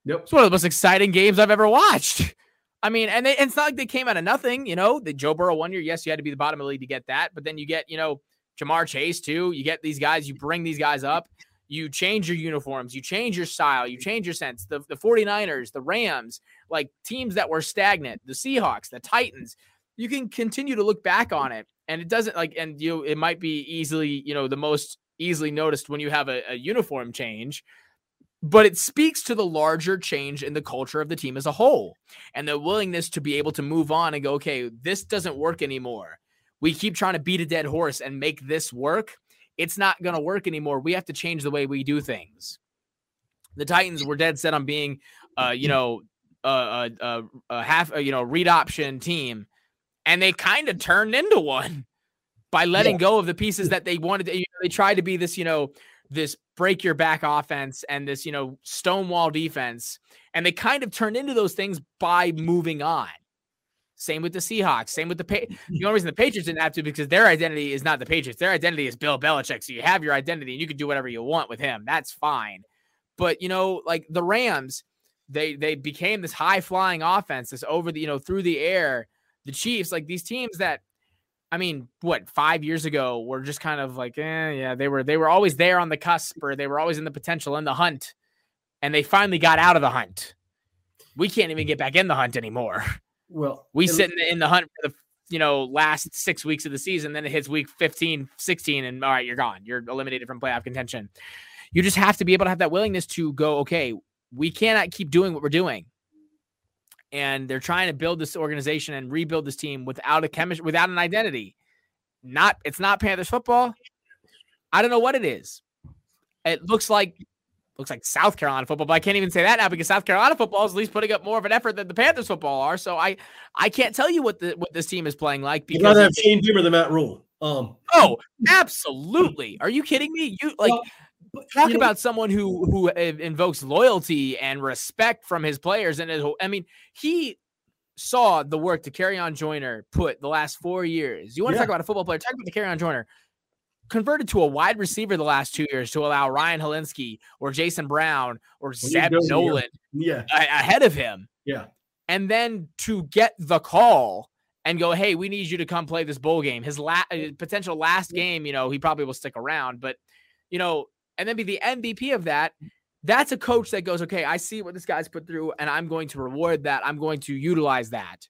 Yep. 0.05 0.21
It's 0.23 0.31
one 0.31 0.43
of 0.43 0.47
the 0.47 0.53
most 0.53 0.65
exciting 0.65 1.11
games 1.11 1.39
I've 1.39 1.51
ever 1.51 1.67
watched. 1.67 2.35
I 2.83 2.89
mean, 2.89 3.07
and, 3.07 3.25
they, 3.25 3.37
and 3.37 3.47
it's 3.47 3.55
not 3.55 3.67
like 3.67 3.77
they 3.77 3.85
came 3.85 4.09
out 4.09 4.17
of 4.17 4.25
nothing. 4.25 4.65
You 4.65 4.75
know, 4.75 4.99
the 4.99 5.13
Joe 5.13 5.33
Burrow 5.33 5.55
one 5.55 5.71
year, 5.71 5.81
yes, 5.81 6.05
you 6.05 6.11
had 6.11 6.17
to 6.17 6.23
be 6.23 6.29
the 6.29 6.35
bottom 6.35 6.59
of 6.59 6.65
the 6.65 6.69
league 6.69 6.81
to 6.81 6.87
get 6.87 7.07
that, 7.07 7.29
but 7.33 7.45
then 7.45 7.57
you 7.57 7.65
get, 7.65 7.89
you 7.89 7.95
know, 7.95 8.19
Ja'Marr 8.61 8.85
Chase 8.85 9.21
too. 9.21 9.51
You 9.51 9.63
get 9.63 9.81
these 9.81 9.99
guys, 9.99 10.27
you 10.27 10.35
bring 10.35 10.63
these 10.63 10.77
guys 10.77 11.05
up, 11.05 11.29
you 11.69 11.87
change 11.87 12.27
your 12.27 12.37
uniforms, 12.37 12.93
you 12.93 13.01
change 13.01 13.37
your 13.37 13.45
style, 13.45 13.87
you 13.87 13.97
change 13.97 14.27
your 14.27 14.33
sense. 14.33 14.65
The, 14.65 14.81
the 14.89 14.97
49ers, 14.97 15.71
the 15.71 15.81
Rams, 15.81 16.41
like 16.69 16.91
teams 17.05 17.35
that 17.35 17.49
were 17.49 17.61
stagnant, 17.61 18.21
the 18.25 18.33
Seahawks, 18.33 18.89
the 18.89 18.99
Titans, 18.99 19.55
you 19.95 20.09
can 20.09 20.27
continue 20.27 20.75
to 20.75 20.83
look 20.83 21.03
back 21.03 21.31
on 21.31 21.53
it. 21.53 21.65
And 21.87 22.01
it 22.01 22.09
doesn't 22.09 22.35
like, 22.35 22.53
and 22.57 22.79
you, 22.79 23.03
it 23.03 23.17
might 23.17 23.39
be 23.39 23.59
easily, 23.61 24.21
you 24.25 24.33
know, 24.33 24.47
the 24.47 24.57
most 24.57 24.97
easily 25.19 25.51
noticed 25.51 25.89
when 25.89 25.99
you 25.99 26.09
have 26.09 26.29
a, 26.29 26.41
a 26.51 26.55
uniform 26.55 27.11
change 27.11 27.63
but 28.45 28.65
it 28.65 28.77
speaks 28.77 29.23
to 29.23 29.35
the 29.35 29.45
larger 29.45 29.97
change 29.97 30.43
in 30.43 30.53
the 30.53 30.61
culture 30.61 30.99
of 30.99 31.07
the 31.07 31.15
team 31.15 31.37
as 31.37 31.45
a 31.45 31.51
whole 31.51 31.95
and 32.35 32.45
the 32.45 32.59
willingness 32.59 33.09
to 33.09 33.21
be 33.21 33.37
able 33.37 33.53
to 33.53 33.61
move 33.61 33.89
on 33.89 34.13
and 34.13 34.21
go, 34.21 34.33
okay, 34.33 34.69
this 34.81 35.05
doesn't 35.05 35.37
work 35.37 35.61
anymore. 35.61 36.19
We 36.59 36.73
keep 36.73 36.93
trying 36.93 37.13
to 37.13 37.19
beat 37.19 37.39
a 37.39 37.45
dead 37.45 37.65
horse 37.65 38.01
and 38.01 38.19
make 38.19 38.45
this 38.45 38.73
work. 38.73 39.15
It's 39.57 39.77
not 39.77 40.01
going 40.03 40.15
to 40.15 40.21
work 40.21 40.45
anymore. 40.45 40.81
We 40.81 40.91
have 40.91 41.05
to 41.05 41.13
change 41.13 41.43
the 41.43 41.51
way 41.51 41.67
we 41.67 41.85
do 41.85 42.01
things. 42.01 42.59
The 43.55 43.63
Titans 43.63 44.03
were 44.03 44.17
dead 44.17 44.37
set 44.37 44.53
on 44.53 44.65
being, 44.65 44.99
uh, 45.37 45.53
you 45.55 45.69
know, 45.69 46.01
a, 46.43 46.91
a, 46.99 47.23
a 47.49 47.63
half, 47.63 47.93
a, 47.93 48.03
you 48.03 48.11
know, 48.11 48.23
read 48.23 48.49
option 48.49 48.99
team, 48.99 49.47
and 50.05 50.21
they 50.21 50.33
kind 50.33 50.67
of 50.67 50.79
turned 50.79 51.15
into 51.15 51.39
one 51.39 51.85
by 52.53 52.65
letting 52.65 52.93
yeah. 52.93 52.99
go 52.99 53.17
of 53.17 53.25
the 53.25 53.33
pieces 53.33 53.69
that 53.69 53.83
they 53.83 53.97
wanted. 53.97 54.27
To, 54.27 54.33
you 54.35 54.41
know, 54.41 54.59
they 54.61 54.69
tried 54.69 54.93
to 54.95 55.01
be 55.01 55.17
this, 55.17 55.39
you 55.39 55.43
know, 55.43 55.71
this 56.11 56.37
break 56.55 56.83
your 56.83 56.93
back 56.93 57.23
offense 57.23 57.83
and 57.89 58.07
this, 58.07 58.27
you 58.27 58.31
know, 58.31 58.59
stonewall 58.61 59.31
defense, 59.31 59.97
and 60.35 60.45
they 60.45 60.51
kind 60.51 60.83
of 60.83 60.91
turned 60.91 61.17
into 61.17 61.33
those 61.33 61.53
things 61.53 61.81
by 61.99 62.31
moving 62.31 62.83
on. 62.83 63.09
Same 63.95 64.21
with 64.21 64.33
the 64.33 64.39
Seahawks. 64.39 64.89
Same 64.89 65.09
with 65.09 65.17
the 65.17 65.23
pa- 65.23 65.55
the 65.69 65.85
only 65.85 65.95
reason 65.95 66.05
the 66.05 66.13
Patriots 66.13 66.45
didn't 66.45 66.61
have 66.61 66.73
to 66.73 66.83
because 66.83 67.07
their 67.07 67.25
identity 67.25 67.73
is 67.73 67.83
not 67.83 67.97
the 67.97 68.05
Patriots. 68.05 68.39
Their 68.39 68.51
identity 68.51 68.85
is 68.85 68.95
Bill 68.95 69.19
Belichick. 69.19 69.63
So 69.63 69.73
you 69.73 69.81
have 69.81 70.03
your 70.03 70.13
identity 70.13 70.51
and 70.51 70.61
you 70.61 70.67
can 70.67 70.77
do 70.77 70.85
whatever 70.85 71.07
you 71.07 71.23
want 71.23 71.49
with 71.49 71.59
him. 71.59 71.83
That's 71.87 72.11
fine. 72.11 72.61
But 73.17 73.41
you 73.41 73.49
know, 73.49 73.81
like 73.83 74.05
the 74.11 74.23
Rams, 74.23 74.83
they 75.27 75.55
they 75.55 75.73
became 75.73 76.21
this 76.21 76.33
high 76.33 76.61
flying 76.61 77.01
offense, 77.01 77.49
this 77.49 77.63
over 77.67 77.91
the 77.91 77.99
you 77.99 78.07
know 78.07 78.19
through 78.19 78.43
the 78.43 78.59
air. 78.59 79.07
The 79.45 79.51
Chiefs, 79.51 79.91
like 79.91 80.05
these 80.05 80.23
teams 80.23 80.59
that 80.59 80.81
I 81.53 81.57
mean, 81.57 81.87
what 82.01 82.27
five 82.31 82.63
years 82.63 82.85
ago 82.85 83.21
were 83.21 83.41
just 83.41 83.61
kind 83.61 83.79
of 83.79 83.95
like, 83.95 84.17
eh, 84.17 84.49
yeah, 84.53 84.73
they 84.73 84.87
were 84.87 85.03
they 85.03 85.17
were 85.17 85.29
always 85.29 85.55
there 85.55 85.77
on 85.77 85.87
the 85.87 85.97
cusp, 85.97 86.37
or 86.41 86.55
they 86.55 86.65
were 86.65 86.79
always 86.79 86.97
in 86.97 87.03
the 87.03 87.11
potential 87.11 87.57
in 87.57 87.63
the 87.63 87.75
hunt, 87.75 88.15
and 88.81 88.91
they 88.91 89.03
finally 89.03 89.37
got 89.37 89.59
out 89.59 89.75
of 89.75 89.83
the 89.83 89.91
hunt. 89.91 90.33
We 91.15 91.29
can't 91.29 91.51
even 91.51 91.67
get 91.67 91.77
back 91.77 91.95
in 91.95 92.07
the 92.07 92.15
hunt 92.15 92.37
anymore. 92.37 92.83
Well, 93.29 93.67
we 93.71 93.85
sit 93.85 94.09
in 94.09 94.17
the, 94.17 94.31
in 94.31 94.39
the 94.39 94.47
hunt 94.47 94.65
for 94.65 94.89
the 94.89 94.95
you 95.29 95.37
know 95.37 95.65
last 95.65 96.15
six 96.15 96.43
weeks 96.43 96.65
of 96.65 96.71
the 96.71 96.79
season, 96.79 97.13
then 97.13 97.23
it 97.23 97.31
hits 97.31 97.47
week 97.47 97.69
15, 97.69 98.29
16, 98.35 98.83
and 98.83 99.03
all 99.03 99.11
right, 99.11 99.23
you're 99.23 99.35
gone. 99.35 99.59
You're 99.63 99.83
eliminated 99.87 100.27
from 100.27 100.39
playoff 100.39 100.63
contention. 100.63 101.09
You 101.71 101.83
just 101.83 101.97
have 101.97 102.17
to 102.17 102.25
be 102.25 102.33
able 102.33 102.45
to 102.47 102.49
have 102.49 102.59
that 102.59 102.71
willingness 102.71 103.05
to 103.07 103.31
go, 103.33 103.59
okay, 103.59 103.93
we 104.35 104.49
cannot 104.49 104.89
keep 104.89 105.11
doing 105.11 105.33
what 105.33 105.43
we're 105.43 105.49
doing 105.49 105.85
and 107.13 107.47
they're 107.47 107.59
trying 107.59 107.87
to 107.87 107.93
build 107.93 108.19
this 108.19 108.35
organization 108.35 108.95
and 108.95 109.11
rebuild 109.11 109.45
this 109.45 109.55
team 109.55 109.85
without 109.85 110.23
a 110.23 110.27
chemistry, 110.27 110.65
without 110.65 110.89
an 110.89 110.97
identity. 110.97 111.55
Not, 112.23 112.57
it's 112.65 112.79
not 112.79 112.99
Panthers 112.99 113.29
football. 113.29 113.73
I 114.73 114.81
don't 114.81 114.89
know 114.91 114.99
what 114.99 115.13
it 115.15 115.23
is. 115.23 115.61
It 116.43 116.67
looks 116.67 116.89
like 116.89 117.15
looks 117.77 117.89
like 117.89 118.05
South 118.05 118.37
Carolina 118.37 118.65
football, 118.65 118.85
but 118.85 118.93
I 118.93 118.99
can't 118.99 119.17
even 119.17 119.31
say 119.31 119.43
that 119.43 119.59
now 119.59 119.69
because 119.69 119.87
South 119.87 120.05
Carolina 120.05 120.35
football 120.35 120.65
is 120.65 120.73
at 120.73 120.77
least 120.77 120.91
putting 120.91 121.11
up 121.11 121.23
more 121.23 121.37
of 121.37 121.45
an 121.45 121.51
effort 121.51 121.75
than 121.75 121.87
the 121.87 121.93
Panthers 121.93 122.27
football 122.27 122.61
are. 122.61 122.77
So 122.77 122.97
I 122.97 123.17
I 123.55 123.69
can't 123.69 123.95
tell 123.95 124.09
you 124.09 124.21
what 124.21 124.39
the 124.39 124.51
what 124.51 124.73
this 124.73 124.85
team 124.85 125.07
is 125.07 125.15
playing 125.15 125.41
like 125.41 125.67
because 125.67 125.81
You'd 125.81 125.87
rather 125.87 126.01
have 126.01 126.13
Shane 126.13 126.41
Beamer 126.41 126.61
than 126.61 126.71
Matt 126.71 126.91
Rhule. 126.91 127.25
Um, 127.41 127.75
oh, 127.93 128.17
absolutely. 128.49 129.57
Are 129.59 129.69
you 129.69 129.83
kidding 129.83 130.11
me? 130.11 130.37
You 130.41 130.53
like 130.59 130.71
well, 130.71 130.83
talk 131.53 131.69
you 131.69 131.69
know, 131.69 131.75
about 131.75 131.99
someone 131.99 132.29
who 132.29 132.65
who 132.65 132.89
invokes 132.89 133.63
loyalty 133.63 134.37
and 134.37 134.61
respect 134.61 135.25
from 135.25 135.43
his 135.43 135.57
players 135.57 135.99
and 135.99 136.09
his, 136.09 136.21
whole, 136.21 136.35
I 136.41 136.47
mean, 136.47 136.65
he 136.93 137.37
saw 137.95 138.43
the 138.43 138.57
work 138.57 138.83
to 138.83 138.91
Dakereon 138.91 139.35
Joyner 139.35 139.85
put 139.91 140.21
the 140.21 140.27
last 140.27 140.57
four 140.57 140.85
years. 140.85 141.37
You 141.37 141.43
want 141.43 141.53
to 141.53 141.57
yeah. 141.57 141.61
talk 141.61 141.69
about 141.69 141.81
a 141.81 141.83
football 141.83 142.05
player? 142.05 142.19
Talk 142.19 142.33
about 142.33 142.45
the 142.45 142.51
Dakereon 142.51 142.77
Joyner 142.77 143.07
converted 143.89 144.27
to 144.29 144.41
a 144.41 144.47
wide 144.47 144.79
receiver 144.79 145.17
the 145.17 145.23
last 145.23 145.53
two 145.53 145.67
years 145.71 145.91
to 145.91 146.05
allow 146.05 146.29
Ryan 146.29 146.61
Hilinski 146.61 147.19
or 147.39 147.51
Jason 147.51 147.87
Brown 147.87 148.39
or 148.59 148.73
Zeb 148.73 149.11
Noland 149.11 149.67
yeah. 149.91 150.23
ahead 150.33 150.83
of 150.83 150.93
him. 150.93 151.27
Yeah. 151.45 151.65
And 152.07 152.29
then 152.29 152.69
to 152.79 153.03
get 153.03 153.33
the 153.37 153.59
call 153.59 154.29
and 154.65 154.79
go, 154.79 154.93
hey, 154.93 155.15
we 155.15 155.29
need 155.29 155.47
you 155.47 155.57
to 155.57 155.65
come 155.65 155.85
play 155.85 156.03
this 156.03 156.17
bowl 156.17 156.41
game. 156.41 156.63
His 156.63 156.79
la- 156.79 157.03
uh, 157.11 157.17
potential 157.37 157.75
last 157.75 158.11
game, 158.11 158.45
you 158.45 158.53
know, 158.53 158.69
he 158.69 158.79
probably 158.79 159.05
will 159.05 159.13
stick 159.13 159.33
around, 159.35 159.79
but 159.79 159.97
you 160.49 160.59
know, 160.59 160.85
and 161.17 161.27
then 161.27 161.35
be 161.35 161.43
the 161.43 161.59
MVP 161.63 162.13
of 162.13 162.25
that. 162.25 162.53
That's 163.03 163.31
a 163.31 163.37
coach 163.37 163.71
that 163.71 163.81
goes, 163.81 164.01
okay, 164.03 164.23
I 164.23 164.37
see 164.37 164.61
what 164.61 164.73
this 164.73 164.85
guy's 164.85 165.07
put 165.07 165.27
through, 165.27 165.53
and 165.59 165.69
I'm 165.69 165.87
going 165.87 166.07
to 166.09 166.21
reward 166.21 166.63
that. 166.63 166.85
I'm 166.85 166.97
going 166.97 167.19
to 167.21 167.33
utilize 167.33 167.89
that. 167.89 168.27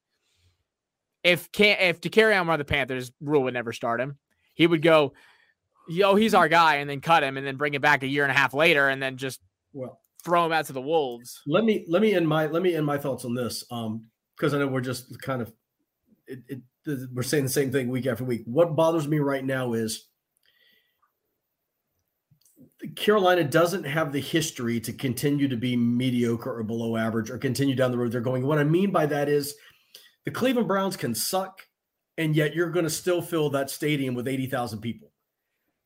If 1.23 1.51
can 1.51 1.77
if 1.79 2.01
Dakereon 2.01 2.47
were 2.47 2.57
the 2.57 2.65
Panthers, 2.65 3.11
Rhule 3.21 3.43
would 3.43 3.53
never 3.53 3.71
start 3.71 4.01
him. 4.01 4.17
He 4.55 4.67
would 4.67 4.81
go, 4.81 5.13
yo, 5.87 6.15
he's 6.15 6.33
our 6.33 6.49
guy, 6.49 6.75
and 6.75 6.89
then 6.89 7.01
cut 7.01 7.23
him, 7.23 7.37
and 7.37 7.45
then 7.45 7.55
bring 7.55 7.73
him 7.73 7.81
back 7.81 8.03
a 8.03 8.07
year 8.07 8.23
and 8.23 8.31
a 8.31 8.35
half 8.35 8.53
later, 8.53 8.89
and 8.89 9.01
then 9.01 9.17
just 9.17 9.39
well 9.73 9.99
throw 10.23 10.45
him 10.45 10.51
out 10.51 10.65
to 10.65 10.73
the 10.73 10.81
wolves. 10.81 11.41
Let 11.45 11.65
me 11.65 11.85
let 11.87 12.01
me 12.01 12.13
end 12.13 12.27
my 12.27 12.47
let 12.47 12.63
me 12.63 12.75
end 12.75 12.85
my 12.85 12.97
thoughts 12.97 13.25
on 13.25 13.33
this, 13.33 13.63
um, 13.71 14.05
because 14.35 14.53
I 14.53 14.59
know 14.59 14.67
we're 14.67 14.81
just 14.81 15.21
kind 15.21 15.41
of 15.41 15.53
it, 16.27 16.39
it, 16.47 16.61
we're 17.13 17.23
saying 17.23 17.43
the 17.43 17.49
same 17.49 17.71
thing 17.71 17.89
week 17.89 18.07
after 18.07 18.23
week. 18.23 18.43
What 18.45 18.75
bothers 18.75 19.07
me 19.07 19.19
right 19.19 19.43
now 19.43 19.73
is 19.73 20.07
Carolina 22.95 23.43
doesn't 23.43 23.83
have 23.85 24.11
the 24.11 24.19
history 24.19 24.79
to 24.81 24.93
continue 24.93 25.47
to 25.47 25.55
be 25.55 25.75
mediocre 25.75 26.57
or 26.57 26.63
below 26.63 26.97
average 26.97 27.29
or 27.29 27.37
continue 27.37 27.75
down 27.75 27.91
the 27.91 27.97
road 27.97 28.11
they're 28.11 28.21
going. 28.21 28.45
What 28.45 28.59
I 28.59 28.63
mean 28.63 28.91
by 28.91 29.05
that 29.05 29.29
is 29.29 29.55
the 30.25 30.31
Cleveland 30.31 30.67
Browns 30.67 30.97
can 30.97 31.15
suck, 31.15 31.61
and 32.17 32.35
yet 32.35 32.53
you're 32.53 32.69
going 32.69 32.85
to 32.85 32.89
still 32.89 33.21
fill 33.21 33.49
that 33.51 33.69
stadium 33.69 34.15
with 34.15 34.27
80,000 34.27 34.79
people 34.79 35.13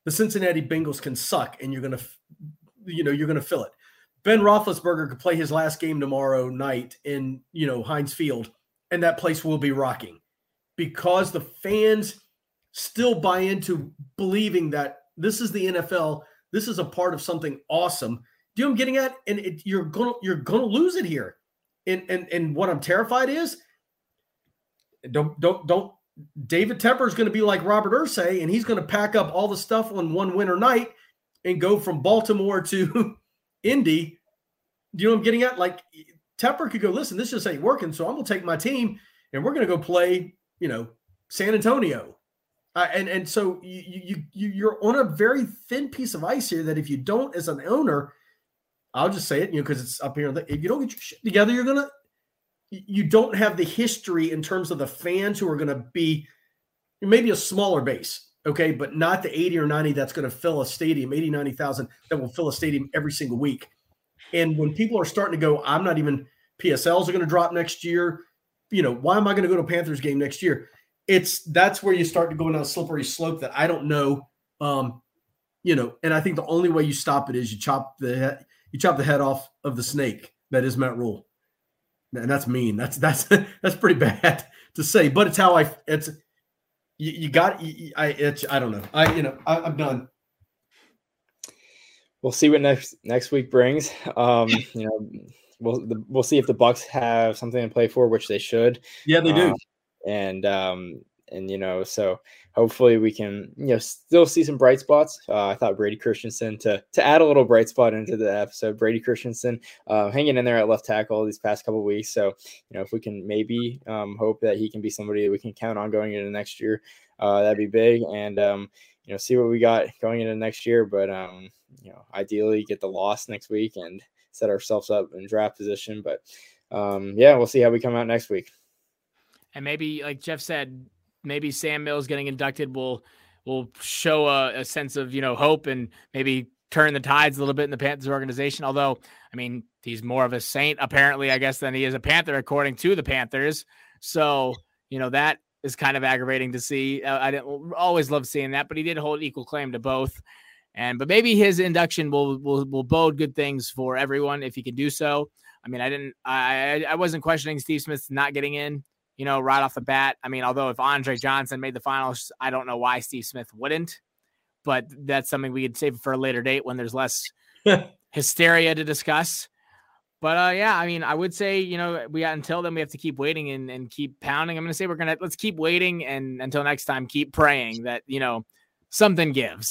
the 0.08 0.12
Cincinnati 0.12 0.62
Bengals 0.62 1.02
can 1.02 1.18
suck 1.18 1.62
and 1.62 1.74
you're 1.74 1.82
going 1.82 1.98
to, 1.98 2.00
you 2.86 3.04
know, 3.04 3.12
you're 3.12 3.28
going 3.28 3.36
to 3.36 3.45
fill 3.45 3.66
it. 3.66 3.74
Ben 4.24 4.39
Roethlisberger 4.39 5.10
could 5.10 5.20
play 5.20 5.36
his 5.36 5.52
last 5.52 5.82
game 5.82 6.00
tomorrow 6.00 6.48
night 6.48 6.95
in, 7.04 7.41
you 7.52 7.68
know, 7.68 7.84
Heinz 7.84 8.14
Field, 8.14 8.50
and 8.89 9.04
that 9.04 9.18
place 9.18 9.43
will 9.43 9.58
be 9.58 9.74
rocking 9.74 10.22
because 10.78 11.34
the 11.34 11.41
fans 11.41 12.22
still 12.72 13.16
buy 13.16 13.39
into 13.39 13.91
believing 14.16 14.70
that 14.70 15.00
this 15.18 15.41
is 15.41 15.52
the 15.52 15.66
NFL. 15.66 16.22
This 16.52 16.68
is 16.68 16.80
a 16.80 16.86
part 16.86 17.14
of 17.14 17.22
something 17.22 17.60
awesome. 17.70 18.24
Do 18.56 18.62
you 18.62 18.66
know 18.66 18.70
what 18.70 18.74
I'm 18.74 18.78
getting 18.78 18.98
at? 18.98 19.16
And 19.28 19.39
it, 19.39 19.62
you're 19.66 19.86
gonna 19.86 20.14
you're 20.22 20.36
gonna 20.36 20.66
lose 20.66 20.95
it 20.95 21.06
here. 21.06 21.38
And 21.86 22.04
and 22.10 22.28
and 22.32 22.56
what 22.56 22.70
I'm 22.70 22.80
terrified 22.80 23.30
is 23.30 23.58
don't 25.12 25.39
don't 25.39 25.68
don't 25.68 25.91
David 26.48 26.80
Tepper 26.80 27.08
is 27.08 27.14
going 27.14 27.28
to 27.28 27.32
be 27.32 27.41
like 27.41 27.64
Robert 27.64 27.93
Irsay, 27.93 28.41
and 28.41 28.50
he's 28.50 28.66
going 28.66 28.80
to 28.80 28.86
pack 28.86 29.16
up 29.16 29.34
all 29.34 29.48
the 29.48 29.58
stuff 29.58 29.91
on 29.91 30.14
one 30.14 30.36
winter 30.36 30.58
night 30.58 30.91
and 31.45 31.62
go 31.62 31.80
from 31.80 32.02
Baltimore 32.02 32.62
to 32.62 33.18
Indy. 33.64 34.20
Do 34.95 35.04
you 35.04 35.10
know 35.10 35.14
what 35.14 35.20
I'm 35.20 35.24
getting 35.24 35.43
at? 35.43 35.60
Like 35.60 35.82
Tepper 36.38 36.70
could 36.70 36.82
go, 36.82 36.89
listen, 36.89 37.18
this 37.18 37.32
just 37.32 37.48
ain't 37.48 37.62
working, 37.62 37.93
so 37.93 38.08
I'm 38.08 38.16
to 38.24 38.34
take 38.34 38.43
my 38.43 38.58
team 38.58 39.00
and 39.34 39.43
we're 39.43 39.54
to 39.68 39.72
go 39.72 39.78
play, 39.78 40.36
you 40.60 40.68
know, 40.68 40.88
San 41.30 41.54
Antonio. 41.54 42.16
Uh, 42.78 42.88
and 42.94 43.10
and 43.10 43.28
so 43.28 43.60
you 43.64 44.22
you 44.34 44.50
you're 44.50 44.78
on 44.84 44.98
a 44.98 45.04
very 45.04 45.46
thin 45.68 45.90
piece 45.90 46.14
of 46.14 46.24
ice 46.24 46.52
here. 46.52 46.62
That 46.62 46.78
if 46.78 46.92
you 46.92 46.98
don't, 46.98 47.36
as 47.36 47.48
an 47.48 47.60
owner, 47.66 48.14
I'll 48.94 49.10
just 49.10 49.28
say 49.28 49.42
it, 49.42 49.50
you 49.50 49.56
know, 49.56 49.64
because 49.64 49.82
it's 49.82 50.00
up 50.00 50.16
here. 50.16 50.32
If 50.48 50.62
you 50.62 50.70
don't 50.70 50.82
get 50.82 50.92
your 50.92 51.02
shit 51.02 51.24
together, 51.26 51.52
you're 51.52 51.64
gonna 51.64 51.90
you 52.70 53.04
don't 53.06 53.36
have 53.36 53.58
the 53.58 53.64
history 53.64 54.32
in 54.32 54.44
terms 54.44 54.70
of 54.70 54.78
the 54.78 54.86
fans 54.86 55.40
who 55.40 55.50
are 55.50 55.56
to 55.70 55.86
be 55.92 56.28
maybe 57.02 57.32
a 57.32 57.36
smaller 57.36 57.82
base, 57.82 58.28
okay, 58.46 58.72
but 58.72 58.96
not 58.96 59.24
the 59.24 59.40
80 59.40 59.58
or 59.58 59.66
90 59.66 59.94
that's 59.94 60.14
to 60.30 60.36
fill 60.36 60.62
a 60.62 60.66
stadium, 60.66 61.14
80, 61.14 61.32
90,000 61.32 61.88
that 62.12 62.18
will 62.18 62.30
fill 62.30 62.50
a 62.50 62.54
stadium 62.54 62.92
every 62.94 63.12
single 63.12 63.40
week. 63.40 63.70
And 64.34 64.56
when 64.56 64.76
people 64.76 65.00
are 65.00 65.06
starting 65.06 65.40
to 65.40 65.44
go, 65.44 65.64
I'm 65.66 65.84
not 65.84 65.98
even 65.98 66.28
PSLs 66.62 67.08
are 67.08 67.12
to 67.22 67.26
drop 67.26 67.54
next 67.54 67.84
year. 67.84 68.20
You 68.70 68.84
know, 68.84 68.94
why 68.94 69.18
am 69.18 69.28
I 69.28 69.34
to 69.50 69.56
go 69.56 69.60
to 69.60 69.64
Panthers 69.64 70.00
game 70.00 70.20
next 70.20 70.44
year? 70.44 70.70
It's 71.08 71.41
that's 71.43 71.82
where 71.82 71.93
you 71.93 72.03
start 72.03 72.30
to 72.30 72.36
go 72.36 72.51
down 72.51 72.62
a 72.62 72.66
slippery 72.66 73.03
slope 73.03 73.41
that 73.41 73.58
I 73.58 73.68
don't 73.68 73.86
know. 73.86 74.28
Um, 74.60 75.01
you 75.64 75.76
know, 75.76 75.95
and 76.03 76.14
I 76.14 76.22
think 76.22 76.36
the 76.36 76.45
only 76.45 76.70
way 76.70 76.84
you 76.84 76.93
stop 76.93 77.30
it 77.30 77.36
is 77.36 77.51
you 77.51 77.60
chop 77.60 77.97
the 77.99 78.39
you 78.72 78.80
chop 78.80 78.97
the 78.97 79.03
head 79.03 79.22
off 79.22 79.49
of 79.64 79.76
the 79.76 79.84
snake 79.84 80.34
that 80.51 80.64
is 80.64 80.78
Matt 80.78 80.97
Rhule, 80.97 81.28
and 82.14 82.30
that's 82.30 82.47
mean. 82.47 82.76
That's 82.76 82.97
that's 82.97 83.24
that's 83.62 83.76
pretty 83.76 83.99
bad 83.99 84.45
to 84.76 84.84
say, 84.84 85.10
but 85.10 85.28
it's 85.28 85.38
how 85.38 85.58
I. 85.58 85.70
It's 85.88 86.10
you, 86.97 87.12
you 87.12 87.30
got. 87.30 87.62
I 87.95 88.08
it's 88.08 88.45
I 88.49 88.60
don't 88.60 88.72
know. 88.72 88.84
I 88.93 89.14
you 89.14 89.24
know 89.24 89.38
I, 89.45 89.60
I'm 89.62 89.78
done. 89.78 90.08
We'll 92.22 92.32
see 92.32 92.49
what 92.49 92.62
next 92.62 92.95
next 93.03 93.32
week 93.32 93.51
brings. 93.51 93.91
Um, 94.16 94.49
you 94.49 94.86
know, 94.86 95.10
we'll 95.60 95.86
we'll 96.08 96.24
see 96.24 96.38
if 96.38 96.47
the 96.47 96.53
Bucks 96.53 96.84
have 96.84 97.38
something 97.38 97.62
to 97.62 97.74
play 97.74 97.88
for, 97.88 98.08
which 98.08 98.28
they 98.28 98.39
should. 98.39 98.82
Yeah, 99.05 99.20
they 99.20 99.34
do. 99.34 99.49
Um, 99.49 99.55
and 100.06 100.45
um, 100.45 101.02
and 101.32 101.50
you 101.50 101.58
know, 101.58 101.84
so 101.84 102.20
hopefully 102.54 102.98
we 102.98 103.12
can 103.12 103.52
you 103.58 103.68
know 103.68 103.78
still 103.78 104.26
see 104.26 104.43
some 104.43 104.58
bright 104.58 104.80
spots. 104.80 105.20
Uh, 105.28 105.48
I 105.48 105.56
thought 105.56 105.78
Brady 105.78 105.95
Christensen 105.95 106.58
to 106.60 106.84
to 106.93 107.06
add 107.06 107.22
a 107.22 107.26
little 107.26 107.45
bright 107.45 107.70
spot 107.70 107.93
into 107.93 108.18
the 108.18 108.39
episode. 108.39 108.78
Brady 108.78 109.00
Christensen 109.00 109.60
uh, 109.88 110.10
hanging 110.10 110.38
in 110.38 110.45
there 110.45 110.58
at 110.58 110.70
left 110.70 110.86
tackle 110.86 111.26
these 111.26 111.39
past 111.39 111.66
couple 111.66 111.84
weeks. 111.84 112.10
So 112.10 112.28
you 112.70 112.78
know 112.78 112.82
if 112.82 112.91
we 112.91 113.00
can 113.00 113.26
maybe 113.28 113.82
um, 113.88 114.16
hope 114.18 114.39
that 114.41 114.58
he 114.58 114.70
can 114.70 114.82
be 114.82 114.89
somebody 114.89 115.24
that 115.24 115.32
we 115.32 115.39
can 115.39 115.54
count 115.54 115.78
on 115.78 115.91
going 115.91 116.14
into 116.14 116.30
next 116.30 116.60
year, 116.60 116.82
uh, 117.20 117.41
that'd 117.41 117.58
be 117.58 117.68
big. 117.68 118.04
And 118.04 118.39
um, 118.39 118.70
you 119.06 119.14
know 119.14 119.18
see 119.18 119.38
what 119.38 119.50
we 119.50 119.60
got 119.60 119.88
going 120.02 120.22
into 120.22 120.36
next 120.36 120.66
year. 120.66 120.86
But 120.86 121.10
um, 121.10 121.50
you 121.82 121.91
know 121.91 122.06
ideally 122.14 122.64
get 122.64 122.80
the 122.80 122.88
loss 122.88 123.28
next 123.28 123.50
week 123.50 123.74
and 123.76 124.02
set 124.32 124.50
ourselves 124.50 124.89
up 124.89 125.10
in 125.16 125.28
draft 125.28 125.58
position. 125.58 126.02
But 126.02 126.22
um, 126.72 127.14
yeah, 127.18 127.36
we'll 127.36 127.48
see 127.48 127.60
how 127.60 127.70
we 127.70 127.80
come 127.80 127.95
out 127.95 128.08
next 128.08 128.30
week. 128.30 128.50
And 129.58 129.64
maybe, 129.64 130.03
like 130.03 130.22
Jeff 130.22 130.39
said, 130.39 130.86
maybe 131.24 131.49
Sam 131.49 131.84
Mills 131.84 132.05
getting 132.05 132.28
inducted 132.28 132.76
will 132.76 133.03
will 133.43 133.72
show 133.82 134.28
a, 134.28 134.60
a, 134.60 134.66
sense 134.66 134.95
of 134.97 135.16
you 135.16 135.22
know 135.22 135.36
hope 135.36 135.66
and 135.66 135.88
maybe 136.14 136.51
turn 136.70 136.93
the 136.93 136.99
tides 136.99 137.38
a 137.38 137.39
little 137.39 137.55
bit 137.55 137.64
in 137.64 137.72
the 137.72 137.78
Panthers 137.78 138.08
organization. 138.08 138.66
Although, 138.66 138.99
I 139.34 139.36
mean, 139.36 139.64
he's 139.82 140.03
more 140.03 140.26
of 140.26 140.34
a 140.34 140.39
saint 140.39 140.78
apparently, 140.80 141.32
I 141.32 141.39
guess, 141.39 141.58
than 141.58 141.74
he 141.74 141.86
is 141.86 141.95
a 141.95 141.99
Panther 141.99 142.36
according 142.36 142.76
to 142.76 142.93
the 142.93 143.01
Panthers. 143.01 143.66
So 143.99 144.53
you 144.91 144.99
know 144.99 145.10
that 145.10 145.39
is 145.64 145.76
kind 145.76 145.97
of 145.97 146.03
aggravating 146.03 146.51
to 146.51 146.60
see. 146.60 147.01
Uh, 147.01 147.18
I 147.18 147.32
didn't 147.32 147.74
always 147.74 148.12
love 148.12 148.28
seeing 148.28 148.51
that, 148.51 148.68
but 148.68 148.78
he 148.78 148.84
did 148.84 148.99
hold 148.99 149.24
equal 149.24 149.43
claim 149.43 149.72
to 149.72 149.80
both. 149.80 150.22
And 150.76 150.99
but 150.99 151.08
maybe 151.08 151.36
his 151.36 151.60
induction 151.60 152.12
will 152.12 152.38
will 152.38 152.64
will 152.66 152.84
bode 152.84 153.18
good 153.18 153.34
things 153.34 153.72
for 153.72 153.97
everyone 153.97 154.43
if 154.43 154.53
he 154.53 154.62
can 154.62 154.76
do 154.76 154.91
so. 154.91 155.32
I 155.66 155.70
mean, 155.70 155.82
I 155.82 155.89
didn't, 155.89 156.14
I 156.24 156.86
I 156.88 156.93
wasn't 156.93 157.24
questioning 157.24 157.58
Steve 157.58 157.82
Smith 157.82 158.05
not 158.12 158.36
getting 158.36 158.53
in 158.53 158.84
you 159.18 159.26
know, 159.26 159.39
right 159.39 159.61
off 159.61 159.74
the 159.74 159.82
bat. 159.82 160.18
I 160.24 160.30
mean, 160.30 160.43
although 160.43 160.70
if 160.70 160.80
Andre 160.80 161.18
Johnson 161.18 161.59
made 161.59 161.74
the 161.74 161.80
finals, 161.80 162.32
I 162.39 162.49
don't 162.49 162.68
know 162.68 162.78
why 162.78 162.99
Steve 162.99 163.26
Smith 163.26 163.49
wouldn't, 163.53 163.99
but 164.63 164.86
that's 164.89 165.30
something 165.30 165.51
we 165.51 165.63
could 165.63 165.78
save 165.78 165.99
for 165.99 166.13
a 166.13 166.18
later 166.18 166.41
date 166.41 166.65
when 166.65 166.78
there's 166.78 166.93
less 166.93 167.24
hysteria 168.11 168.76
to 168.76 168.84
discuss. 168.84 169.49
But 170.20 170.38
uh, 170.38 170.51
yeah, 170.51 170.76
I 170.76 170.88
mean, 170.88 171.03
I 171.03 171.13
would 171.13 171.34
say, 171.34 171.59
you 171.59 171.78
know, 171.78 172.07
we 172.09 172.24
until 172.24 172.61
then 172.61 172.74
we 172.74 172.82
have 172.82 172.89
to 172.89 172.97
keep 172.97 173.18
waiting 173.18 173.51
and, 173.51 173.70
and 173.70 173.89
keep 173.89 174.20
pounding. 174.20 174.57
I'm 174.57 174.63
gonna 174.63 174.74
say 174.74 174.88
we're 174.88 174.95
gonna 174.95 175.18
let's 175.22 175.36
keep 175.36 175.57
waiting 175.57 176.05
and 176.05 176.41
until 176.41 176.63
next 176.63 176.86
time, 176.86 177.05
keep 177.05 177.34
praying 177.34 177.84
that, 177.84 178.01
you 178.07 178.20
know, 178.20 178.45
something 178.89 179.32
gives. 179.32 179.65